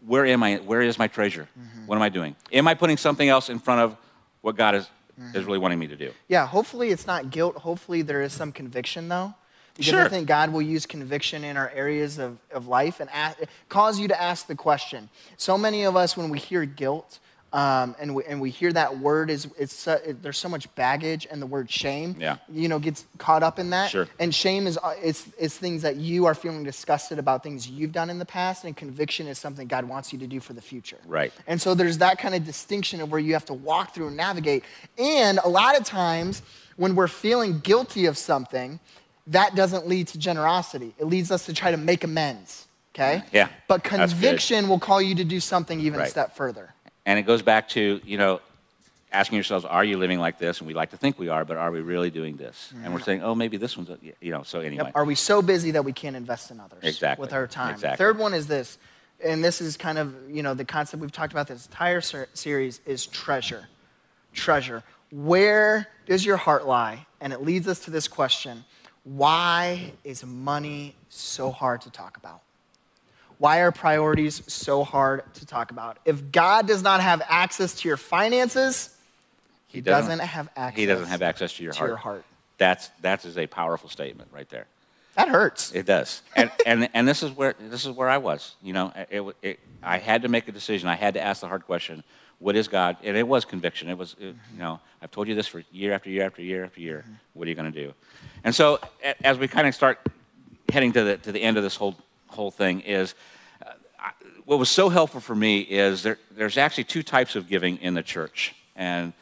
where 0.06 0.26
am 0.26 0.44
I? 0.44 0.58
Where 0.58 0.82
is 0.82 1.00
my 1.00 1.08
treasure? 1.08 1.48
Mm-hmm. 1.58 1.88
What 1.88 1.96
am 1.96 2.02
I 2.02 2.10
doing? 2.10 2.36
Am 2.52 2.68
I 2.68 2.74
putting 2.74 2.98
something 2.98 3.30
else 3.30 3.50
in 3.50 3.60
front 3.60 3.80
of 3.80 3.96
what 4.42 4.58
God 4.58 4.76
is, 4.76 4.84
is 4.84 4.90
mm-hmm. 5.24 5.46
really 5.46 5.60
wanting 5.60 5.80
me 5.80 5.88
to 5.88 5.96
do? 5.96 6.12
Yeah, 6.28 6.46
hopefully 6.46 6.90
it's 6.90 7.08
not 7.08 7.30
guilt. 7.30 7.56
Hopefully 7.56 8.02
there 8.02 8.22
is 8.22 8.34
some 8.34 8.52
conviction, 8.52 9.08
though. 9.08 9.36
Because 9.78 9.94
I 9.94 9.98
Sure. 10.02 10.10
think 10.10 10.28
God 10.28 10.52
will 10.52 10.62
use 10.62 10.86
conviction 10.86 11.44
in 11.44 11.56
our 11.58 11.70
areas 11.70 12.18
of, 12.18 12.38
of 12.52 12.68
life 12.68 13.00
and 13.00 13.10
ask, 13.12 13.38
cause 13.70 14.00
you 14.00 14.08
to 14.10 14.22
ask 14.22 14.48
the 14.48 14.56
question. 14.56 15.10
So 15.38 15.58
many 15.58 15.84
of 15.84 15.96
us, 15.96 16.18
when 16.18 16.30
we 16.30 16.40
hear 16.40 16.66
guilt 16.66 17.20
um, 17.54 17.96
and, 17.98 18.14
we, 18.14 18.26
and 18.26 18.42
we 18.42 18.50
hear 18.50 18.74
that 18.74 19.00
word, 19.00 19.30
is 19.30 19.48
it's 19.58 19.74
so, 19.74 19.94
it, 20.06 20.22
there's 20.22 20.38
so 20.38 20.50
much 20.50 20.74
baggage, 20.76 21.26
and 21.32 21.42
the 21.42 21.46
word 21.46 21.72
shame, 21.72 22.16
Yeah. 22.20 22.38
you 22.52 22.68
know, 22.68 22.78
gets 22.78 23.06
caught 23.20 23.42
up 23.42 23.58
in 23.58 23.70
that. 23.70 23.90
Sure. 23.90 24.06
And 24.20 24.36
shame 24.36 24.68
is 24.68 24.78
uh, 24.78 24.96
it's, 25.02 25.26
it's 25.40 25.58
things 25.58 25.82
that 25.84 25.96
you 25.96 26.26
are 26.26 26.36
feeling 26.36 26.64
disgusted 26.66 27.20
about 27.20 27.44
things 27.44 27.70
you've 27.70 27.94
done 27.94 28.10
in 28.10 28.20
the 28.20 28.26
past, 28.26 28.66
and 28.66 28.76
conviction 28.76 29.28
is 29.28 29.38
something 29.40 29.66
God 29.66 29.86
wants 29.86 30.12
you 30.12 30.20
to 30.20 30.28
do 30.28 30.42
for 30.42 30.52
the 30.54 30.62
future. 30.62 30.98
Right. 31.06 31.32
And 31.48 31.62
so 31.62 31.74
there's 31.74 32.00
that 32.00 32.20
kind 32.20 32.36
of 32.36 32.44
distinction 32.46 33.00
of 33.00 33.12
where 33.12 33.20
you 33.20 33.32
have 33.34 33.46
to 33.46 33.54
walk 33.54 33.94
through 33.94 34.08
and 34.08 34.18
navigate. 34.18 34.64
And 34.98 35.40
a 35.42 35.48
lot 35.50 35.78
of 35.80 35.86
times 35.86 36.42
when 36.76 36.96
we're 36.96 37.08
feeling 37.08 37.60
guilty 37.60 38.06
of 38.08 38.18
something, 38.18 38.80
that 39.28 39.56
doesn't 39.56 39.88
lead 39.88 40.08
to 40.10 40.18
generosity. 40.18 40.94
It 40.98 41.06
leads 41.06 41.32
us 41.32 41.46
to 41.46 41.54
try 41.54 41.72
to 41.72 41.78
make 41.78 42.04
amends. 42.04 42.68
okay? 42.96 43.24
Yeah, 43.32 43.50
But 43.68 43.84
conviction 43.84 44.68
will 44.70 44.80
call 44.80 45.02
you 45.02 45.16
to 45.16 45.24
do 45.24 45.40
something 45.40 45.80
even 45.80 46.00
a 46.00 46.08
step 46.08 46.36
further. 46.36 46.74
And 47.06 47.18
it 47.20 47.24
goes 47.24 47.42
back 47.42 47.70
to, 47.70 48.02
you 48.06 48.18
know, 48.18 48.42
asking 49.12 49.38
yourselves, 49.38 49.64
are 49.66 49.84
you 49.84 49.98
living 49.98 50.20
like 50.20 50.38
this? 50.40 50.60
And 50.60 50.68
we 50.68 50.74
like 50.74 50.90
to 50.92 50.98
think 50.98 51.18
we 51.18 51.30
are, 51.30 51.46
but 51.46 51.56
are 51.58 51.72
we 51.72 51.80
really 51.82 52.10
doing 52.10 52.36
this? 52.38 52.74
And 52.84 52.94
we're 52.94 53.00
saying, 53.00 53.24
oh, 53.24 53.36
maybe 53.36 53.58
this 53.58 53.78
one's, 53.78 53.90
you 54.20 54.32
know, 54.32 54.44
so 54.44 54.60
anyway. 54.60 54.86
Yep. 54.86 54.94
Are 54.96 55.06
we 55.06 55.16
so 55.16 55.42
busy 55.42 55.72
that 55.72 55.86
we 55.86 55.94
can't 55.94 56.16
invest 56.16 56.52
in 56.52 56.60
others 56.60 56.80
Exactly. 56.84 57.22
with 57.24 57.34
our 57.34 57.48
time? 57.48 57.74
Exactly. 57.76 57.98
Third 57.98 58.18
one 58.18 58.34
is 58.34 58.48
this, 58.48 58.78
and 59.24 59.44
this 59.44 59.62
is 59.62 59.78
kind 59.78 59.98
of, 59.98 60.14
you 60.30 60.44
know, 60.44 60.54
the 60.54 60.66
concept 60.66 61.02
we've 61.02 61.12
talked 61.12 61.32
about 61.32 61.48
this 61.48 61.66
entire 61.66 62.02
ser- 62.02 62.28
series 62.34 62.82
is 62.86 63.06
treasure. 63.06 63.68
Treasure. 64.34 64.84
Where 65.12 65.88
does 66.06 66.26
your 66.26 66.38
heart 66.38 66.68
lie? 66.68 67.06
And 67.22 67.32
it 67.32 67.42
leads 67.42 67.68
us 67.68 67.80
to 67.86 67.92
this 67.92 68.08
question 68.08 68.66
Why 69.08 69.94
is 70.04 70.26
money 70.26 70.94
so 71.08 71.50
hard 71.50 71.82
to 71.82 71.90
talk 71.90 72.18
about? 72.18 72.42
Why 73.38 73.60
are 73.60 73.72
priorities 73.72 74.42
so 74.52 74.84
hard 74.84 75.34
to 75.36 75.46
talk 75.46 75.72
about? 75.72 75.98
If 76.04 76.32
God 76.32 76.68
does 76.68 76.84
not 76.84 77.00
have 77.00 77.22
access 77.30 77.74
to 77.76 77.88
your 77.88 77.96
finances, 77.96 78.94
he, 79.68 79.80
doesn't, 79.80 80.20
have 80.20 80.50
access 80.58 80.78
He 80.78 80.86
doesn't 80.86 81.08
have 81.08 81.22
access 81.22 81.54
to 81.54 81.64
your 81.64 81.72
to 81.72 81.80
heart. 81.80 81.90
your 81.90 81.98
heart. 81.98 82.26
That's, 82.58 82.90
that 83.02 83.24
is 83.24 83.38
a 83.38 83.48
powerful 83.48 83.90
statement 83.90 84.30
right 84.34 84.50
there. 84.50 84.66
That 85.16 85.30
hurts. 85.30 85.72
It 85.72 85.86
does, 85.88 86.22
and, 86.36 86.52
and 86.64 86.90
and 86.94 87.08
this 87.08 87.24
is 87.24 87.32
where 87.32 87.56
this 87.60 87.88
is 87.88 87.92
where 87.92 88.08
I 88.08 88.20
was. 88.20 88.54
You 88.62 88.74
know, 88.74 88.94
it, 89.10 89.36
it, 89.42 89.60
I 89.82 89.98
had 89.98 90.22
to 90.22 90.28
make 90.28 90.48
a 90.48 90.52
decision. 90.52 90.88
I 90.88 90.94
had 90.94 91.16
to 91.16 91.20
ask 91.20 91.42
the 91.42 91.48
hard 91.48 91.66
question: 91.66 92.04
What 92.40 92.56
is 92.56 92.68
God? 92.68 92.98
And 93.04 93.18
it 93.18 93.28
was 93.28 93.46
conviction. 93.46 93.90
It 93.90 93.98
was, 93.98 94.16
it, 94.20 94.36
you 94.54 94.60
know, 94.60 94.80
I've 95.02 95.12
told 95.12 95.28
you 95.28 95.36
this 95.36 95.48
for 95.48 95.64
year 95.72 95.94
after 95.94 96.10
year 96.10 96.26
after 96.26 96.42
year 96.42 96.66
after 96.66 96.82
year. 96.82 97.04
What 97.34 97.48
are 97.48 97.50
you 97.50 97.56
going 97.56 97.72
to 97.72 97.86
do? 97.86 97.94
And 98.44 98.54
so, 98.54 98.80
as 99.24 99.38
we 99.38 99.48
kind 99.48 99.68
of 99.68 99.74
start 99.74 100.00
heading 100.72 100.92
to 100.94 101.04
the 101.04 101.18
to 101.18 101.32
the 101.32 101.42
end 101.42 101.58
of 101.58 101.64
this 101.64 101.76
whole 101.76 101.96
whole 102.28 102.52
thing, 102.52 102.82
is 102.82 103.16
uh, 103.66 103.72
what 104.46 104.60
was 104.60 104.70
so 104.70 104.90
helpful 104.90 105.20
for 105.20 105.36
me 105.36 105.62
is 105.62 106.04
there, 106.04 106.20
there's 106.32 106.58
actually 106.58 106.84
two 106.84 107.04
types 107.04 107.36
of 107.36 107.48
giving 107.48 107.78
in 107.78 107.96
the 107.96 108.04
church, 108.04 108.54
and 108.76 109.14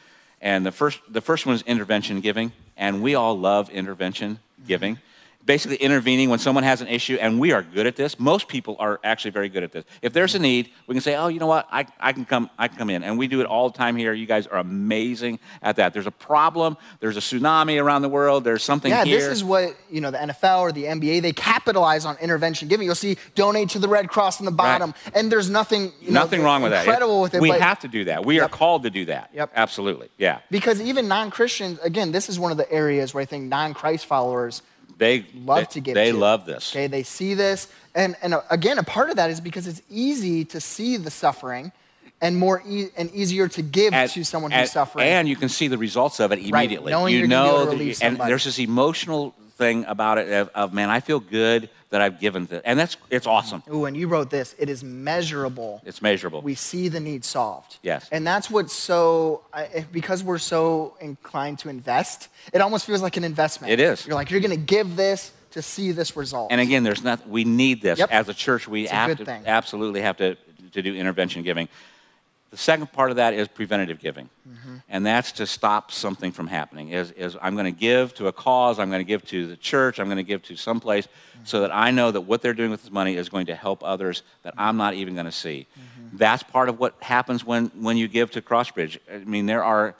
and 0.42 0.66
the 0.66 0.72
first 0.72 1.00
the 1.08 1.22
first 1.22 1.46
one 1.46 1.56
is 1.56 1.62
intervention 1.62 2.20
giving, 2.20 2.52
and 2.76 3.02
we 3.02 3.16
all 3.16 3.38
love 3.38 3.70
intervention 3.70 4.40
giving 4.68 5.00
basically 5.46 5.78
intervening 5.78 6.30
when 6.30 6.40
someone 6.40 6.64
has 6.64 6.82
an 6.82 6.88
issue, 6.88 7.18
and 7.22 7.40
we 7.40 7.52
are 7.52 7.62
good 7.62 7.86
at 7.88 7.96
this. 7.96 8.20
Most 8.20 8.48
people 8.48 8.76
are 8.80 9.00
actually 9.04 9.32
very 9.32 9.50
good 9.50 9.64
at 9.64 9.72
this. 9.72 9.86
If 10.02 10.14
there's 10.14 10.36
a 10.36 10.40
need, 10.40 10.72
we 10.88 10.96
can 10.96 11.02
say, 11.02 11.16
"Oh, 11.16 11.28
you 11.28 11.40
know 11.40 11.48
what? 11.48 11.68
I, 11.72 11.86
I 12.00 12.14
can 12.14 12.26
come. 12.26 12.50
I 12.58 12.68
can 12.68 12.78
come 12.78 12.90
in," 12.90 13.04
and 13.04 13.18
we 13.18 13.28
do 13.28 13.42
it 13.42 13.46
all 13.46 13.70
the 13.70 13.78
time 13.78 13.96
here. 13.96 14.14
You 14.14 14.26
guys 14.26 14.48
are 14.48 14.58
amazing 14.60 15.40
at 15.62 15.76
that. 15.78 15.94
There's 15.94 16.08
a 16.08 16.12
problem. 16.12 16.78
There's 17.00 17.18
a 17.18 17.22
tsunami 17.22 17.82
around 17.82 18.02
the 18.02 18.10
world. 18.10 18.44
There's 18.44 18.64
something 18.64 18.90
Yeah, 18.92 19.06
here. 19.06 19.20
this 19.20 19.28
is 19.28 19.44
what 19.44 19.76
you 19.90 20.02
know 20.02 20.12
the 20.12 20.18
NFL 20.18 20.62
or 20.62 20.72
the 20.72 20.84
NBA 20.86 21.22
they 21.22 21.34
capitalize 21.34 22.06
on 22.06 22.18
intervention 22.18 22.68
giving. 22.68 22.86
You'll 22.86 22.96
see 22.96 23.18
donate 23.36 23.70
to 23.70 23.80
the 23.80 23.88
Red 23.88 24.10
Cross 24.10 24.40
in 24.40 24.46
the 24.46 24.52
bottom, 24.52 24.94
and 25.14 25.32
there's 25.32 25.50
nothing 25.50 25.92
you 26.02 26.12
know, 26.12 26.22
Nothing 26.22 26.42
wrong 26.44 26.62
with 26.62 26.72
that. 26.72 26.86
Incredible 26.86 27.22
with 27.22 27.34
it. 27.34 27.42
We 27.42 27.50
have 27.50 27.80
to 27.80 27.88
do 27.88 28.06
that. 28.06 28.26
We 28.26 28.40
are 28.40 28.50
called 28.50 28.84
to 28.84 28.90
do 28.90 29.06
that. 29.06 29.30
Yep. 29.34 29.52
Absolutely. 29.56 30.10
Yeah. 30.18 30.40
because 30.50 30.82
even 30.82 31.08
non-Christians, 31.08 31.80
again, 31.80 32.12
this 32.12 32.30
is 32.30 32.40
one 32.40 32.52
of 32.52 32.58
the 32.58 32.72
areas 32.72 33.14
where 33.14 33.22
I 33.22 33.26
think 33.26 33.46
non-Christ 33.46 34.06
followers 34.06 34.62
They 34.98 35.26
love 35.36 35.60
they, 35.60 35.66
to 35.66 35.80
give. 35.80 35.96
They 35.96 36.12
to. 36.12 36.18
love 36.18 36.46
this. 36.46 36.72
Okay, 36.74 36.88
they 36.88 37.04
see 37.04 37.34
this, 37.34 37.68
and 37.94 38.16
and 38.22 38.34
uh, 38.34 38.42
again, 38.50 38.78
a 38.78 38.84
part 38.84 39.10
of 39.10 39.18
that 39.18 39.30
is 39.30 39.42
because 39.42 39.68
it's 39.68 39.82
easy 39.90 40.46
to 40.46 40.62
see 40.62 40.98
the 40.98 41.12
suffering, 41.12 41.72
and 42.22 42.38
more 42.38 42.64
e- 42.68 42.88
and 42.98 43.12
easier 43.14 43.48
to 43.50 43.62
give 43.62 43.94
And- 43.94 44.10
to 44.12 44.24
someone 44.24 44.52
who's 44.52 44.72
suffering. 44.72 45.06
And 45.08 45.28
you 45.28 45.36
can 45.36 45.50
see 45.50 45.68
the 45.68 45.78
results 45.78 46.20
of 46.20 46.32
it 46.32 46.40
immediately. 46.40 46.92
knowing 46.92 47.14
you 47.14 47.20
you're 47.20 47.28
gonna 47.28 47.50
be 47.50 47.80
know 47.80 47.88
that 47.88 48.04
and 48.04 48.18
there's 48.18 48.46
this 48.46 48.60
emotional 48.60 49.36
thing 49.56 49.86
about 49.86 50.18
it 50.18 50.30
of, 50.32 50.50
of 50.54 50.74
man, 50.74 50.90
I 50.90 51.00
feel 51.00 51.20
good 51.20 51.70
that 51.90 52.02
I've 52.02 52.20
given 52.20 52.46
to, 52.48 52.66
and 52.68 52.78
that's 52.78 52.98
it's 53.10 53.26
awesome. 53.28 53.64
Ooh, 53.74 53.86
and 53.86 53.96
you 53.96 54.08
wrote 54.08 54.30
this. 54.30 54.54
It 54.60 54.70
is 54.70 54.84
measurable. 54.84 55.82
It's 55.86 56.02
measurable. 56.02 56.42
we 56.42 56.56
see 56.56 56.90
the 56.90 57.00
need 57.00 57.24
solved. 57.24 57.78
Yes. 57.82 58.08
And 58.12 58.28
that's 58.28 58.50
what's 58.50 58.74
so, 58.74 59.42
because 59.92 60.24
we're 60.24 60.38
so 60.40 60.96
inclined 61.00 61.60
to 61.60 61.70
invest, 61.70 62.28
it 62.54 62.60
almost 62.62 62.86
feels 62.86 63.02
like 63.02 63.16
an 63.18 63.24
investment. 63.24 63.72
It 63.72 63.80
is. 63.80 64.06
You're 64.06 64.16
like, 64.16 64.30
you're 64.32 64.42
going 64.42 64.52
to 64.52 64.58
give 64.58 64.96
this 64.96 65.32
to 65.52 65.62
see 65.62 65.92
this 65.94 66.18
result. 66.18 66.52
And 66.52 66.60
again, 66.60 66.84
there's 66.84 67.04
not. 67.04 67.28
We 67.30 67.46
need 67.46 67.82
this 67.82 67.98
Yep. 68.00 68.10
as 68.12 68.28
a 68.28 68.34
church. 68.34 68.68
We 68.68 68.84
It's 68.84 68.92
a 68.92 68.96
have 68.96 69.08
good 69.10 69.18
to 69.20 69.26
thing. 69.26 69.44
absolutely 69.46 70.02
have 70.02 70.18
to 70.18 70.36
to 70.74 70.82
do 70.82 70.94
intervention 70.94 71.44
giving. 71.44 71.70
The 72.56 72.62
second 72.62 72.94
part 72.94 73.10
of 73.10 73.18
that 73.18 73.34
is 73.34 73.50
preventative 73.50 74.00
giving, 74.00 74.30
Mm-hmm. 74.48 74.76
and 74.88 75.06
that's 75.06 75.34
to 75.34 75.46
stop 75.46 75.92
something 75.92 76.32
from 76.32 76.48
happening. 76.48 76.90
Is, 76.90 77.12
is 77.12 77.36
I'm 77.42 77.56
going 77.56 77.66
to 77.66 77.78
give 77.78 78.14
to 78.16 78.28
a 78.28 78.32
cause. 78.32 78.80
I'm 78.80 78.90
going 78.90 79.02
to 79.02 79.04
give 79.04 79.26
to 79.26 79.46
the 79.46 79.58
church. 79.58 80.00
I'm 80.00 80.06
going 80.06 80.18
to 80.18 80.24
give 80.24 80.42
to 80.44 80.56
someplace 80.56 81.10
so 81.44 81.60
that 81.62 81.76
I 81.76 81.92
know 81.92 82.12
that 82.12 82.22
what 82.22 82.42
they're 82.42 82.54
doing 82.54 82.72
with 82.72 82.84
this 82.84 82.92
money 82.92 83.18
is 83.18 83.28
going 83.28 83.48
to 83.48 83.56
help 83.56 83.84
others 83.84 84.24
that 84.44 84.54
I'm 84.58 84.78
not 84.78 84.94
even 84.94 85.16
going 85.16 85.26
to 85.26 85.34
see. 85.34 85.68
Mm-hmm. 85.78 86.18
That's 86.18 86.44
part 86.44 86.70
of 86.70 86.80
what 86.80 86.94
happens 87.02 87.44
when 87.44 87.72
when 87.82 87.98
you 87.98 88.08
give 88.08 88.32
to 88.32 88.42
Crossbridge. 88.42 89.00
I 89.14 89.18
mean, 89.18 89.48
there 89.48 89.64
are 89.64 89.94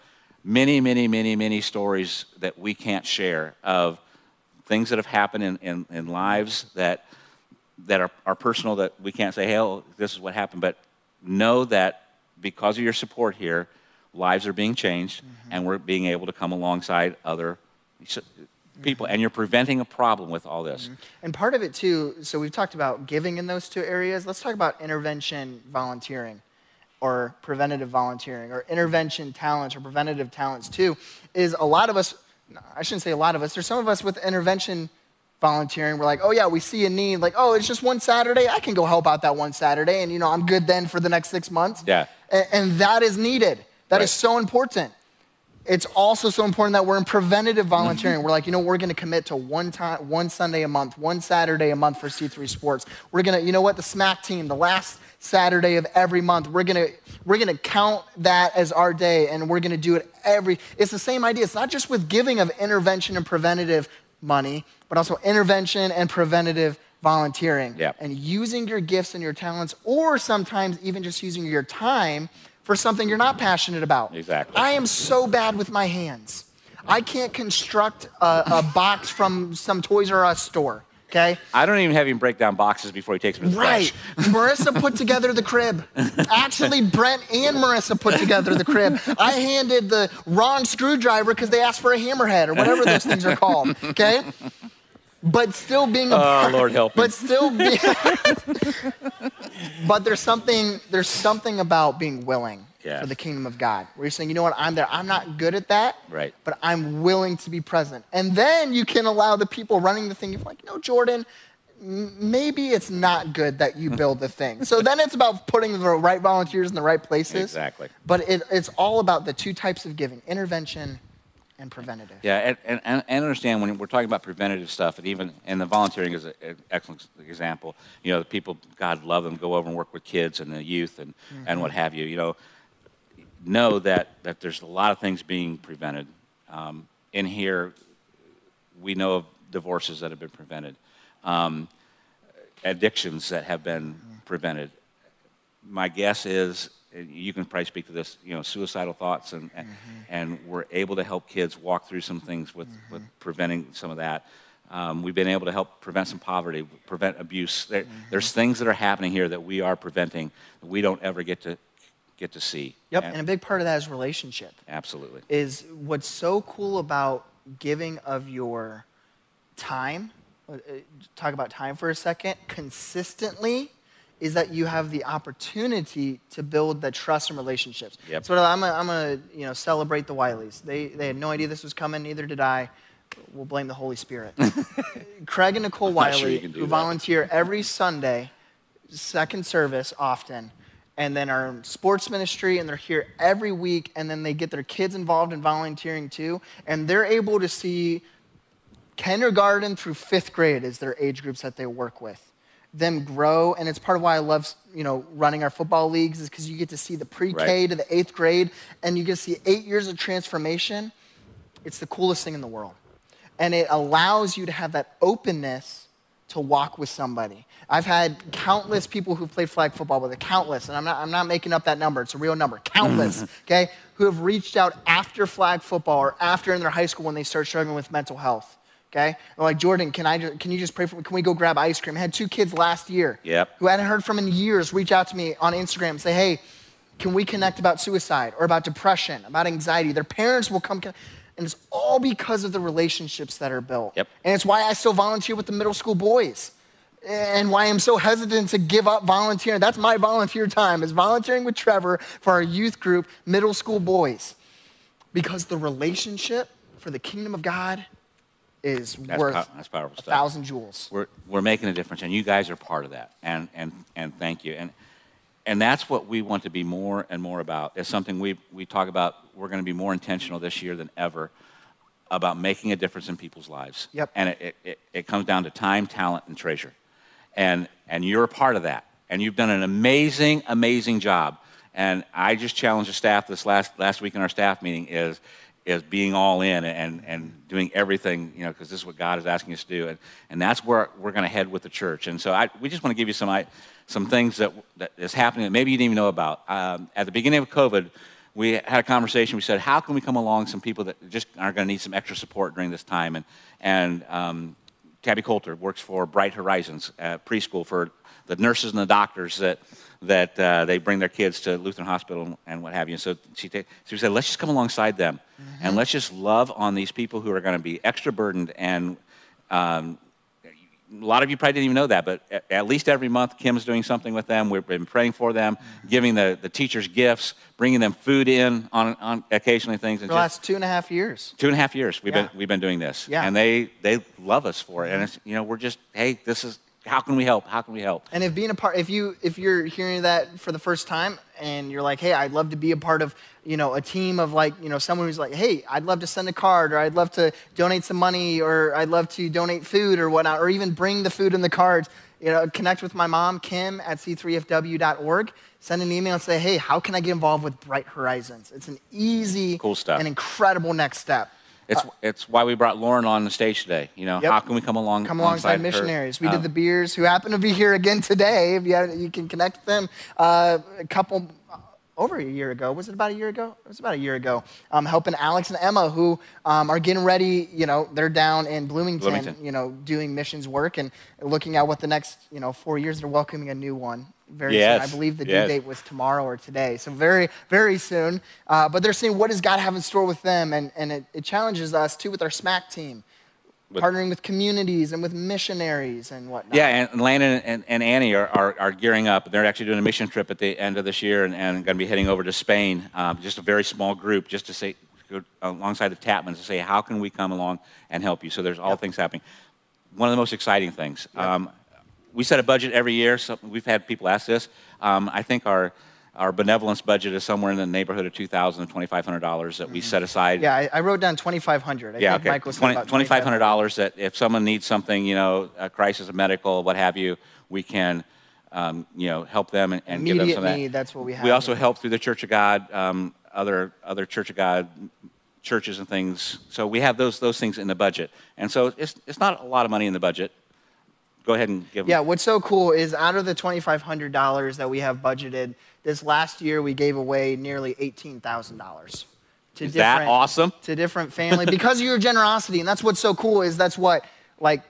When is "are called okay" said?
93.26-94.22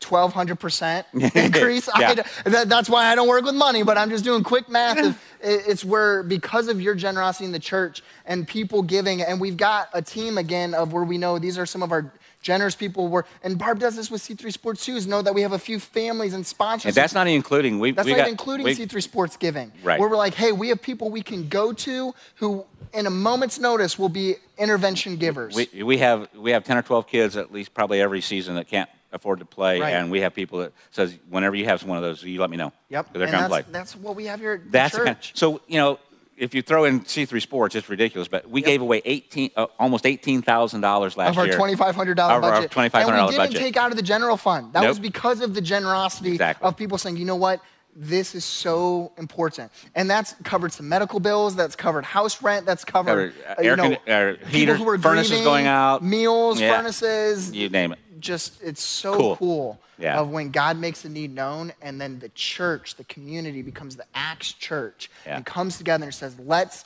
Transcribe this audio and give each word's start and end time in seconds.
1200% 0.00 1.04
increase. 1.46 1.88
Yeah. 1.98 2.14
I, 2.44 2.48
that, 2.48 2.68
that's 2.68 2.88
why 2.88 3.06
I 3.06 3.14
don't 3.14 3.28
work 3.28 3.44
with 3.44 3.54
money, 3.54 3.82
but 3.82 3.96
I'm 3.96 4.10
just 4.10 4.24
doing 4.24 4.42
quick 4.42 4.68
math. 4.68 4.98
Of, 4.98 5.20
it's 5.42 5.84
where 5.84 6.22
because 6.22 6.68
of 6.68 6.80
your 6.80 6.94
generosity 6.94 7.44
in 7.44 7.52
the 7.52 7.58
church 7.58 8.02
and 8.26 8.46
people 8.46 8.82
giving, 8.82 9.22
and 9.22 9.40
we've 9.40 9.56
got 9.56 9.88
a 9.92 10.02
team 10.02 10.38
again 10.38 10.74
of 10.74 10.92
where 10.92 11.04
we 11.04 11.18
know 11.18 11.38
these 11.38 11.58
are 11.58 11.66
some 11.66 11.82
of 11.82 11.92
our 11.92 12.10
generous 12.46 12.76
people. 12.76 13.08
were. 13.08 13.26
and 13.42 13.58
Barb 13.58 13.80
does 13.80 13.96
this 13.96 14.08
with 14.10 14.22
C3 14.22 14.52
Sports 14.52 14.84
too. 14.84 14.94
Is 14.94 15.06
know 15.06 15.20
that 15.20 15.34
we 15.34 15.42
have 15.42 15.52
a 15.52 15.58
few 15.58 15.80
families 15.80 16.32
and 16.32 16.46
sponsors. 16.46 16.86
And 16.86 16.94
that's 16.94 17.12
not 17.12 17.26
even 17.26 17.36
including 17.36 17.80
we. 17.80 17.90
That's 17.90 18.06
we 18.06 18.12
not 18.12 18.18
got, 18.18 18.28
including 18.28 18.64
we- 18.64 18.76
C3 18.76 19.02
Sports 19.02 19.36
Giving. 19.36 19.72
Right. 19.82 19.98
Where 19.98 20.08
we're 20.08 20.16
like, 20.16 20.34
hey, 20.34 20.52
we 20.52 20.68
have 20.68 20.80
people 20.80 21.10
we 21.10 21.22
can 21.22 21.48
go 21.48 21.72
to 21.72 22.14
who, 22.36 22.64
in 22.94 23.06
a 23.06 23.10
moment's 23.10 23.58
notice, 23.58 23.98
will 23.98 24.08
be 24.08 24.36
intervention 24.58 25.16
givers. 25.16 25.54
We, 25.56 25.82
we 25.82 25.98
have 25.98 26.28
we 26.36 26.52
have 26.52 26.62
ten 26.64 26.78
or 26.78 26.82
twelve 26.82 27.08
kids 27.08 27.36
at 27.36 27.52
least 27.52 27.74
probably 27.74 28.00
every 28.00 28.20
season 28.20 28.54
that 28.54 28.68
can't 28.68 28.88
afford 29.12 29.38
to 29.40 29.44
play, 29.44 29.80
Right. 29.80 29.90
and 29.94 30.10
we 30.10 30.20
have 30.20 30.34
people 30.34 30.58
that 30.60 30.72
says 30.90 31.16
whenever 31.30 31.56
you 31.56 31.64
have 31.64 31.82
one 31.84 31.96
of 31.96 32.02
those, 32.04 32.22
you 32.22 32.40
let 32.40 32.50
me 32.50 32.56
know. 32.56 32.72
Yep, 32.90 33.12
they're 33.12 33.22
and 33.22 33.32
gonna 33.32 33.48
that's, 33.48 33.64
play. 33.64 33.72
that's 33.72 33.96
what 33.96 34.14
we 34.14 34.26
have 34.26 34.40
here 34.40 34.62
That's 34.70 34.94
church. 34.94 35.04
kind 35.06 35.16
so 35.34 35.60
you 35.66 35.78
know 35.78 35.98
if 36.36 36.54
you 36.54 36.62
throw 36.62 36.84
in 36.84 37.00
C3 37.00 37.40
Sports, 37.40 37.74
it's 37.74 37.88
ridiculous. 37.88 38.28
But 38.28 38.48
we 38.48 38.60
Yep. 38.60 38.66
gave 38.66 38.82
away 38.82 39.02
eighteen 39.04 39.50
uh, 39.56 39.66
almost 39.78 40.06
eighteen 40.06 40.42
thousand 40.42 40.80
dollars 40.82 41.16
last 41.16 41.34
year. 41.36 41.44
of 41.46 41.50
our 41.50 41.56
twenty-five 41.56 41.94
hundred 41.94 42.14
dollar 42.16 42.34
Of 42.38 42.44
our 42.44 42.50
budget, 42.52 42.70
$2,500 42.70 42.92
budget. 42.92 43.08
and 43.08 43.26
we 43.26 43.30
didn't 43.32 43.38
budget. 43.38 43.60
take 43.60 43.76
out 43.76 43.90
of 43.90 43.96
the 43.96 44.02
general 44.02 44.36
fund. 44.36 44.72
That 44.72 44.80
Nope. 44.82 44.88
was 44.90 44.98
because 44.98 45.40
of 45.40 45.54
the 45.54 45.60
generosity 45.60 46.32
Exactly. 46.32 46.66
of 46.68 46.76
people 46.76 46.98
saying, 46.98 47.16
you 47.16 47.24
know 47.24 47.36
what, 47.36 47.60
this 47.98 48.34
is 48.34 48.44
so 48.44 49.10
important, 49.16 49.72
and 49.94 50.10
that's 50.10 50.34
covered 50.44 50.70
some 50.72 50.86
medical 50.86 51.18
bills, 51.18 51.56
that's 51.56 51.74
covered 51.74 52.04
house 52.04 52.42
rent, 52.42 52.66
that's 52.66 52.84
covered, 52.84 53.32
Covered, 53.32 53.46
uh, 53.48 53.52
uh, 53.58 53.62
you 53.62 53.70
air 53.70 53.76
know, 53.76 53.82
con- 53.84 53.96
uh, 54.06 54.12
are 54.12 54.98
furnaces 54.98 55.30
grieving, 55.30 55.44
going 55.44 55.66
out. 55.66 56.04
meals, 56.04 56.60
Yeah. 56.60 56.76
furnaces, 56.76 57.52
You 57.52 57.70
name 57.70 57.92
it. 57.92 57.98
Just 58.26 58.60
it's 58.62 58.82
so 58.82 59.14
Cool. 59.16 59.36
cool, 59.36 59.80
Yeah. 59.98 60.18
of 60.20 60.28
when 60.30 60.50
God 60.50 60.76
makes 60.78 61.04
a 61.04 61.08
need 61.08 61.34
known 61.34 61.72
and 61.80 62.00
then 62.00 62.18
the 62.18 62.28
church, 62.30 62.96
the 62.96 63.04
community 63.04 63.62
becomes 63.62 63.96
the 63.96 64.04
Acts 64.14 64.52
church 64.52 65.10
Yeah. 65.24 65.36
and 65.36 65.46
comes 65.46 65.78
together 65.78 66.04
and 66.04 66.14
says, 66.14 66.36
let's 66.38 66.84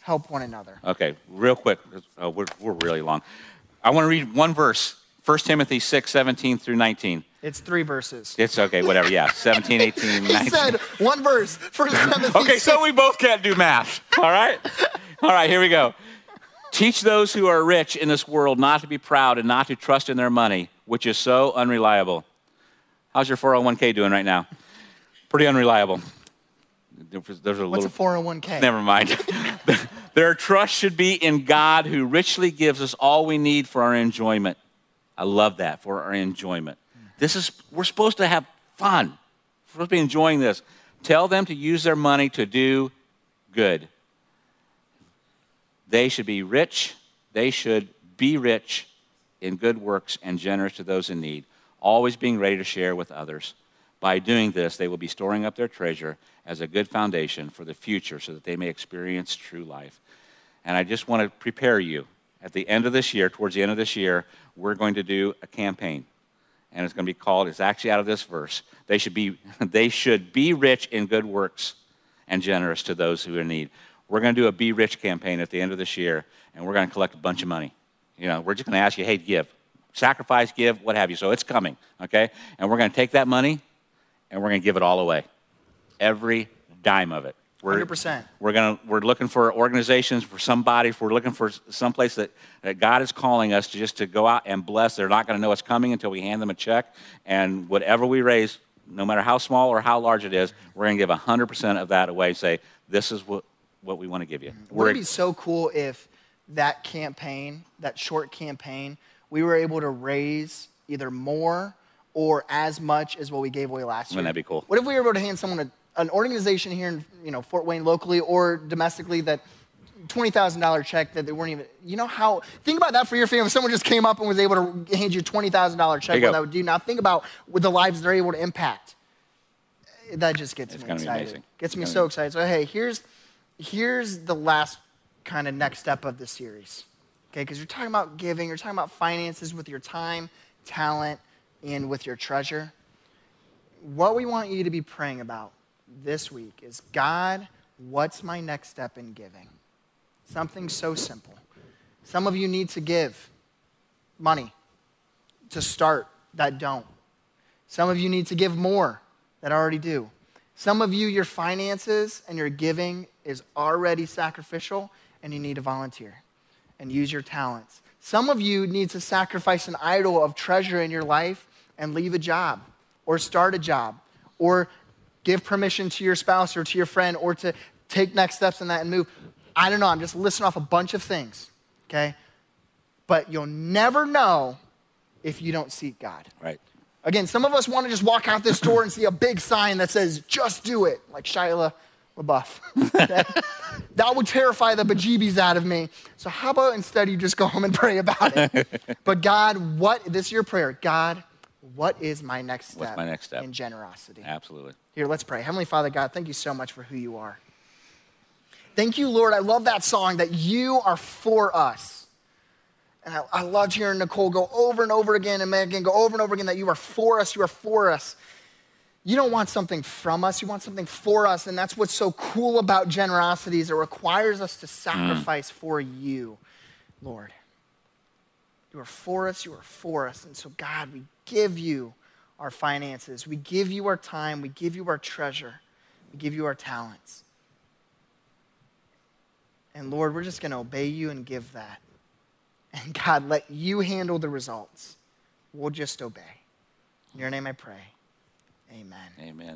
help 0.00 0.30
one 0.30 0.42
another. 0.42 0.78
Okay, 0.84 1.16
real 1.28 1.56
quick, 1.56 1.78
Uh, 2.22 2.30
we're, 2.30 2.46
we're 2.60 2.76
really 2.84 3.02
long. 3.02 3.20
I 3.82 3.90
want 3.90 4.04
to 4.04 4.08
read 4.08 4.32
one 4.34 4.54
verse 4.54 4.94
1 5.24 5.38
Timothy 5.38 5.80
6, 5.80 6.08
17 6.08 6.56
through 6.58 6.76
19. 6.76 7.24
It's 7.42 7.58
three 7.60 7.82
verses. 7.82 8.34
It's 8.38 8.58
okay, 8.58 8.82
whatever. 8.82 9.08
Yeah, 9.10 9.28
17, 9.32 9.80
18, 9.80 10.22
He 10.24 10.32
19. 10.32 10.50
said 10.50 10.76
one 10.98 11.22
verse. 11.24 11.56
First 11.56 11.96
Timothy 12.12 12.38
Okay, 12.38 12.58
so 12.58 12.80
we 12.82 12.92
both 12.92 13.18
can't 13.18 13.42
do 13.42 13.54
math. 13.56 14.00
All 14.18 14.30
right? 14.30 14.58
All 15.22 15.30
right, 15.32 15.50
here 15.50 15.60
we 15.60 15.68
go. 15.68 15.94
Teach 16.72 17.00
those 17.02 17.32
who 17.32 17.46
are 17.46 17.62
rich 17.64 17.96
in 17.96 18.08
this 18.08 18.26
world 18.28 18.58
not 18.58 18.80
to 18.82 18.86
be 18.86 18.98
proud 18.98 19.38
and 19.38 19.48
not 19.48 19.66
to 19.68 19.76
trust 19.76 20.08
in 20.10 20.16
their 20.16 20.30
money, 20.30 20.68
which 20.86 21.04
is 21.04 21.18
so 21.18 21.52
unreliable. 21.52 22.24
How's 23.12 23.28
your 23.28 23.36
401k 23.36 23.94
doing 23.94 24.12
right 24.12 24.24
now? 24.24 24.46
Pretty 25.28 25.46
unreliable. 25.46 26.00
There's 27.10 27.60
a 27.60 27.68
What's 27.68 27.84
a 27.84 27.88
little 27.88 27.90
401k? 27.90 28.60
Never 28.60 28.80
mind. 28.80 29.08
Their 30.14 30.34
trust 30.34 30.74
should 30.74 30.96
be 30.96 31.12
in 31.12 31.44
God 31.44 31.86
who 31.86 32.06
richly 32.06 32.50
gives 32.50 32.80
us 32.80 32.94
all 32.94 33.26
we 33.26 33.36
need 33.36 33.68
for 33.68 33.82
our 33.82 33.94
enjoyment. 33.94 34.56
I 35.18 35.24
love 35.24 35.58
that, 35.58 35.82
for 35.82 36.02
our 36.02 36.14
enjoyment. 36.14 36.78
This 37.18 37.36
is, 37.36 37.52
we're 37.70 37.84
supposed 37.84 38.18
to 38.18 38.26
have 38.26 38.46
fun. 38.76 39.08
We're 39.08 39.72
supposed 39.72 39.90
to 39.90 39.96
be 39.96 40.00
enjoying 40.00 40.40
this. 40.40 40.62
Tell 41.02 41.28
them 41.28 41.44
to 41.46 41.54
use 41.54 41.82
their 41.82 41.96
money 41.96 42.28
to 42.30 42.46
do 42.46 42.90
good. 43.52 43.88
They 45.88 46.08
should 46.08 46.26
be 46.26 46.42
rich. 46.42 46.94
They 47.32 47.50
should 47.50 47.88
be 48.16 48.38
rich 48.38 48.88
in 49.40 49.56
good 49.56 49.78
works 49.78 50.18
and 50.22 50.38
generous 50.38 50.74
to 50.74 50.84
those 50.84 51.10
in 51.10 51.20
need, 51.20 51.44
always 51.80 52.16
being 52.16 52.38
ready 52.38 52.56
to 52.56 52.64
share 52.64 52.96
with 52.96 53.12
others. 53.12 53.54
By 54.00 54.18
doing 54.18 54.50
this, 54.50 54.76
they 54.76 54.88
will 54.88 54.96
be 54.96 55.08
storing 55.08 55.44
up 55.44 55.56
their 55.56 55.68
treasure 55.68 56.18
as 56.44 56.60
a 56.60 56.66
good 56.66 56.88
foundation 56.88 57.48
for 57.48 57.64
the 57.64 57.74
future 57.74 58.20
so 58.20 58.34
that 58.34 58.44
they 58.44 58.56
may 58.56 58.68
experience 58.68 59.34
true 59.34 59.64
life. 59.64 60.00
And 60.64 60.76
I 60.76 60.84
just 60.84 61.08
want 61.08 61.22
to 61.22 61.38
prepare 61.38 61.80
you. 61.80 62.06
At 62.42 62.52
the 62.52 62.68
end 62.68 62.86
of 62.86 62.92
this 62.92 63.14
year, 63.14 63.28
towards 63.28 63.54
the 63.54 63.62
end 63.62 63.70
of 63.70 63.76
this 63.76 63.96
year, 63.96 64.26
we're 64.54 64.74
going 64.74 64.94
to 64.94 65.02
do 65.02 65.34
a 65.42 65.46
campaign. 65.46 66.04
And 66.72 66.84
it's 66.84 66.92
going 66.92 67.06
to 67.06 67.10
be 67.10 67.14
called, 67.14 67.48
it's 67.48 67.60
actually 67.60 67.90
out 67.90 68.00
of 68.00 68.06
this 68.06 68.22
verse. 68.22 68.62
They 68.86 68.98
should 68.98 69.14
be, 69.14 69.38
they 69.60 69.88
should 69.88 70.32
be 70.32 70.52
rich 70.52 70.86
in 70.88 71.06
good 71.06 71.24
works 71.24 71.74
and 72.28 72.42
generous 72.42 72.82
to 72.84 72.94
those 72.94 73.24
who 73.24 73.36
are 73.36 73.40
in 73.40 73.48
need. 73.48 73.70
We're 74.08 74.20
going 74.20 74.34
to 74.34 74.40
do 74.40 74.46
a 74.46 74.52
Be 74.52 74.72
Rich 74.72 75.00
campaign 75.00 75.40
at 75.40 75.50
the 75.50 75.60
end 75.60 75.72
of 75.72 75.78
this 75.78 75.96
year, 75.96 76.24
and 76.54 76.64
we're 76.64 76.74
going 76.74 76.88
to 76.88 76.92
collect 76.92 77.14
a 77.14 77.18
bunch 77.18 77.42
of 77.42 77.48
money. 77.48 77.72
You 78.18 78.28
know, 78.28 78.40
we're 78.40 78.54
just 78.54 78.66
going 78.66 78.74
to 78.74 78.78
ask 78.78 78.98
you, 78.98 79.04
hey, 79.04 79.16
give. 79.16 79.46
Sacrifice, 79.92 80.52
give, 80.52 80.82
what 80.82 80.96
have 80.96 81.10
you. 81.10 81.16
So 81.16 81.30
it's 81.30 81.42
coming, 81.42 81.76
okay? 82.00 82.30
And 82.58 82.70
we're 82.70 82.76
going 82.76 82.90
to 82.90 82.96
take 82.96 83.12
that 83.12 83.26
money 83.26 83.60
and 84.30 84.42
we're 84.42 84.50
going 84.50 84.60
to 84.60 84.64
give 84.64 84.76
it 84.76 84.82
all 84.82 85.00
away. 85.00 85.24
Every 85.98 86.48
dime 86.82 87.12
of 87.12 87.24
it. 87.24 87.34
We're, 87.62 87.84
100%. 87.84 88.24
We're, 88.38 88.52
gonna, 88.52 88.78
we're 88.86 89.00
looking 89.00 89.28
for 89.28 89.52
organizations, 89.52 90.22
for 90.22 90.38
somebody, 90.38 90.90
if 90.90 91.00
we're 91.00 91.12
looking 91.12 91.32
for 91.32 91.50
someplace 91.70 92.14
that, 92.16 92.30
that 92.62 92.78
God 92.78 93.00
is 93.02 93.10
calling 93.10 93.54
us 93.54 93.68
to 93.68 93.78
just 93.78 93.96
to 93.96 94.06
go 94.06 94.26
out 94.26 94.42
and 94.44 94.64
bless. 94.64 94.96
They're 94.96 95.08
not 95.08 95.26
going 95.26 95.38
to 95.38 95.42
know 95.42 95.50
it's 95.52 95.62
coming 95.62 95.92
until 95.92 96.10
we 96.10 96.20
hand 96.20 96.42
them 96.42 96.50
a 96.50 96.54
check. 96.54 96.94
And 97.24 97.68
whatever 97.68 98.04
we 98.04 98.20
raise, 98.20 98.58
no 98.86 99.06
matter 99.06 99.22
how 99.22 99.38
small 99.38 99.70
or 99.70 99.80
how 99.80 99.98
large 99.98 100.24
it 100.24 100.34
is, 100.34 100.52
we're 100.74 100.84
going 100.84 100.98
to 100.98 101.06
give 101.06 101.10
100% 101.10 101.80
of 101.80 101.88
that 101.88 102.08
away 102.08 102.28
and 102.28 102.36
say, 102.36 102.60
this 102.88 103.10
is 103.10 103.26
what, 103.26 103.42
what 103.80 103.98
we 103.98 104.06
want 104.06 104.20
to 104.20 104.26
give 104.26 104.42
you. 104.42 104.50
It 104.50 104.72
Wouldn't 104.72 104.96
it 104.96 105.00
be 105.00 105.04
so 105.04 105.32
cool 105.34 105.70
if 105.74 106.08
that 106.48 106.84
campaign, 106.84 107.64
that 107.80 107.98
short 107.98 108.30
campaign, 108.32 108.96
we 109.30 109.42
were 109.42 109.56
able 109.56 109.80
to 109.80 109.88
raise 109.88 110.68
either 110.88 111.10
more 111.10 111.74
or 112.14 112.44
as 112.48 112.80
much 112.80 113.16
as 113.16 113.30
what 113.32 113.42
we 113.42 113.50
gave 113.50 113.70
away 113.70 113.84
last 113.84 114.12
year? 114.12 114.18
Wouldn't 114.18 114.34
that 114.34 114.38
be 114.38 114.42
cool? 114.42 114.64
What 114.68 114.78
if 114.78 114.84
we 114.86 114.94
were 114.94 115.00
able 115.02 115.14
to 115.14 115.20
hand 115.20 115.38
someone 115.38 115.58
a, 115.60 116.00
an 116.00 116.08
organization 116.10 116.72
here 116.72 116.88
in 116.88 117.04
you 117.24 117.30
know 117.30 117.42
Fort 117.42 117.64
Wayne 117.66 117.84
locally 117.84 118.20
or 118.20 118.56
domestically 118.56 119.20
that 119.22 119.40
twenty 120.08 120.30
thousand 120.30 120.60
dollar 120.60 120.82
check 120.82 121.12
that 121.14 121.26
they 121.26 121.32
weren't 121.32 121.50
even 121.50 121.66
you 121.84 121.96
know 121.96 122.06
how 122.06 122.40
think 122.64 122.78
about 122.78 122.92
that 122.92 123.08
for 123.08 123.16
your 123.16 123.26
family. 123.26 123.46
If 123.46 123.52
someone 123.52 123.72
just 123.72 123.84
came 123.84 124.06
up 124.06 124.18
and 124.20 124.28
was 124.28 124.38
able 124.38 124.54
to 124.84 124.96
hand 124.96 125.12
you 125.12 125.20
a 125.20 125.22
twenty 125.22 125.50
thousand 125.50 125.78
dollar 125.78 125.98
check, 125.98 126.22
what 126.22 126.32
that 126.32 126.40
would 126.40 126.50
do. 126.50 126.62
Now 126.62 126.78
think 126.78 127.00
about 127.00 127.24
with 127.48 127.62
the 127.64 127.70
lives 127.70 128.00
they're 128.02 128.14
able 128.14 128.32
to 128.32 128.40
impact. 128.40 128.94
That 130.14 130.36
just 130.36 130.54
gets 130.54 130.74
It's 130.74 130.84
me 130.84 130.92
excited. 130.92 131.22
amazing. 131.22 131.42
Gets 131.58 131.74
It's 131.74 131.76
me 131.80 131.86
so 131.86 132.04
excited. 132.04 132.32
So 132.32 132.46
hey, 132.46 132.64
here's 132.64 133.02
here's 133.58 134.18
the 134.20 134.34
last 134.34 134.78
kind 135.26 135.46
of 135.46 135.54
next 135.54 135.80
step 135.80 136.04
of 136.06 136.16
the 136.16 136.26
series. 136.26 136.84
Okay, 137.30 137.42
because 137.42 137.58
you're 137.58 137.66
talking 137.66 137.88
about 137.88 138.16
giving, 138.16 138.48
you're 138.48 138.56
talking 138.56 138.78
about 138.78 138.90
finances 138.90 139.52
with 139.52 139.68
your 139.68 139.80
time, 139.80 140.30
talent, 140.64 141.20
and 141.62 141.90
with 141.90 142.06
your 142.06 142.16
treasure. 142.16 142.72
What 143.82 144.14
we 144.14 144.24
want 144.24 144.48
you 144.48 144.64
to 144.64 144.70
be 144.70 144.80
praying 144.80 145.20
about 145.20 145.52
this 146.02 146.32
week 146.32 146.60
is 146.62 146.80
God, 146.92 147.46
what's 147.76 148.22
my 148.22 148.40
next 148.40 148.70
step 148.70 148.96
in 148.96 149.12
giving? 149.12 149.48
Something 150.24 150.68
so 150.68 150.94
simple. 150.94 151.34
Some 152.04 152.26
of 152.26 152.36
you 152.36 152.48
need 152.48 152.70
to 152.70 152.80
give 152.80 153.28
money 154.18 154.52
to 155.50 155.60
start 155.60 156.06
that 156.34 156.58
don't. 156.58 156.86
Some 157.68 157.88
of 157.88 157.98
you 157.98 158.08
need 158.08 158.28
to 158.28 158.34
give 158.34 158.56
more 158.56 159.02
that 159.40 159.52
already 159.52 159.78
do. 159.78 160.10
Some 160.54 160.80
of 160.80 160.94
you, 160.94 161.06
your 161.08 161.24
finances 161.24 162.22
and 162.28 162.38
your 162.38 162.48
giving 162.48 163.08
is 163.24 163.42
already 163.56 164.06
sacrificial 164.06 164.90
and 165.26 165.34
you 165.34 165.40
need 165.40 165.54
to 165.54 165.60
volunteer 165.60 166.22
and 166.78 166.92
use 166.92 167.12
your 167.12 167.20
talents. 167.20 167.82
Some 167.98 168.30
of 168.30 168.40
you 168.40 168.64
need 168.64 168.90
to 168.90 169.00
sacrifice 169.00 169.66
an 169.66 169.74
idol 169.82 170.22
of 170.22 170.36
treasure 170.36 170.80
in 170.80 170.92
your 170.92 171.02
life 171.02 171.48
and 171.76 171.94
leave 171.94 172.14
a 172.14 172.18
job 172.18 172.60
or 173.06 173.18
start 173.18 173.52
a 173.52 173.58
job 173.58 173.98
or 174.38 174.68
give 175.24 175.42
permission 175.42 175.90
to 175.90 176.04
your 176.04 176.14
spouse 176.14 176.56
or 176.56 176.62
to 176.62 176.78
your 176.78 176.86
friend 176.86 177.16
or 177.16 177.34
to 177.34 177.52
take 177.88 178.14
next 178.14 178.36
steps 178.36 178.60
in 178.60 178.68
that 178.68 178.82
and 178.82 178.90
move. 178.90 179.08
I 179.56 179.68
don't 179.68 179.80
know. 179.80 179.88
I'm 179.88 179.98
just 179.98 180.14
listing 180.14 180.46
off 180.46 180.54
a 180.54 180.60
bunch 180.60 180.94
of 180.94 181.02
things, 181.02 181.50
okay? 181.90 182.14
But 183.08 183.32
you'll 183.32 183.46
never 183.46 184.06
know 184.06 184.56
if 185.24 185.42
you 185.42 185.50
don't 185.50 185.72
seek 185.72 185.98
God. 185.98 186.24
right. 186.40 186.60
Again, 187.02 187.26
some 187.26 187.44
of 187.44 187.52
us 187.52 187.68
want 187.68 187.84
to 187.84 187.90
just 187.90 188.04
walk 188.04 188.28
out 188.28 188.44
this 188.44 188.60
door 188.60 188.84
and 188.84 188.92
see 188.92 189.04
a 189.06 189.10
big 189.10 189.40
sign 189.40 189.78
that 189.78 189.90
says, 189.90 190.20
just 190.28 190.62
do 190.62 190.84
it, 190.84 191.00
like 191.12 191.24
Shia 191.24 191.72
LaBeouf. 192.16 192.60
that, 193.96 194.14
would 194.14 194.26
terrify 194.26 194.74
the 194.74 194.84
bejeebies 194.84 195.38
out 195.38 195.56
of 195.56 195.64
me. 195.64 195.88
So, 196.16 196.30
how 196.30 196.50
about 196.50 196.74
instead 196.74 197.08
you 197.08 197.16
just 197.16 197.36
go 197.36 197.46
home 197.46 197.64
and 197.64 197.74
pray 197.74 197.98
about 197.98 198.36
it? 198.36 198.98
but, 199.04 199.22
God, 199.22 199.78
what, 199.78 200.04
this 200.04 200.26
is 200.26 200.32
your 200.32 200.42
prayer. 200.42 200.78
God, 200.80 201.22
what 201.74 201.96
is 202.00 202.22
my 202.22 202.42
next 202.42 202.68
step, 202.68 202.80
What's 202.80 202.96
my 202.96 203.06
next 203.06 203.26
step? 203.26 203.42
in 203.42 203.52
generosity? 203.52 204.22
Absolutely. 204.24 204.74
Here, 204.94 205.06
let's 205.06 205.24
pray. 205.24 205.42
Heavenly 205.42 205.64
Father, 205.64 205.90
God, 205.90 206.12
thank 206.12 206.28
you 206.28 206.32
so 206.32 206.54
much 206.54 206.72
for 206.72 206.82
who 206.82 206.96
you 206.96 207.16
are. 207.16 207.38
Thank 208.76 208.98
you, 208.98 209.08
Lord. 209.08 209.32
I 209.32 209.38
love 209.38 209.64
that 209.64 209.82
song 209.82 210.18
that 210.18 210.32
you 210.32 210.80
are 210.84 210.96
for 210.96 211.54
us. 211.56 212.06
And 213.04 213.14
I, 213.14 213.22
I 213.32 213.42
loved 213.42 213.72
hearing 213.72 213.98
Nicole 213.98 214.30
go 214.30 214.50
over 214.52 214.82
and 214.82 214.92
over 214.92 215.14
again 215.14 215.40
and 215.40 215.50
Megan 215.50 215.82
go 215.82 215.92
over 215.92 216.14
and 216.14 216.20
over 216.20 216.34
again 216.34 216.46
that 216.46 216.58
you 216.58 216.68
are 216.68 216.74
for 216.74 217.20
us, 217.20 217.34
you 217.34 217.42
are 217.42 217.48
for 217.48 217.90
us. 217.90 218.16
You 219.06 219.14
don't 219.14 219.30
want 219.30 219.48
something 219.48 219.84
from 219.84 220.24
us, 220.24 220.42
you 220.42 220.48
want 220.48 220.64
something 220.64 220.84
for 220.84 221.28
us. 221.28 221.46
And 221.46 221.56
that's 221.56 221.76
what's 221.76 221.94
so 221.94 222.10
cool 222.10 222.58
about 222.58 222.88
generosity 222.88 223.60
is 223.60 223.70
it 223.70 223.74
requires 223.74 224.40
us 224.40 224.56
to 224.56 224.66
sacrifice 224.66 225.48
mm. 225.48 225.54
for 225.54 225.80
you, 225.80 226.38
Lord. 227.00 227.32
You 228.74 228.80
are 228.80 228.84
for 228.84 229.28
us, 229.28 229.44
you 229.44 229.52
are 229.52 229.62
for 229.62 230.08
us. 230.08 230.24
And 230.24 230.36
so, 230.36 230.50
God, 230.56 230.92
we 230.92 231.02
give 231.24 231.56
you 231.56 231.94
our 232.40 232.50
finances, 232.50 233.28
we 233.28 233.36
give 233.36 233.70
you 233.70 233.86
our 233.86 233.96
time, 233.96 234.42
we 234.42 234.48
give 234.48 234.74
you 234.74 234.88
our 234.88 234.98
treasure, 234.98 235.54
we 236.12 236.18
give 236.18 236.34
you 236.34 236.44
our 236.44 236.56
talents. 236.56 237.22
And 239.72 239.92
Lord, 239.92 240.16
we're 240.16 240.24
just 240.24 240.40
going 240.40 240.50
to 240.50 240.58
obey 240.58 240.86
you 240.86 241.10
and 241.10 241.24
give 241.24 241.52
that. 241.52 241.80
And 242.72 242.92
God, 242.92 243.28
let 243.28 243.48
you 243.48 243.80
handle 243.80 244.18
the 244.18 244.28
results. 244.28 244.96
We'll 245.54 245.70
just 245.70 246.02
obey. 246.02 246.42
In 247.14 247.20
your 247.20 247.30
name 247.30 247.46
I 247.46 247.52
pray. 247.52 247.95
Amen. 248.72 249.10
Amen. 249.20 249.54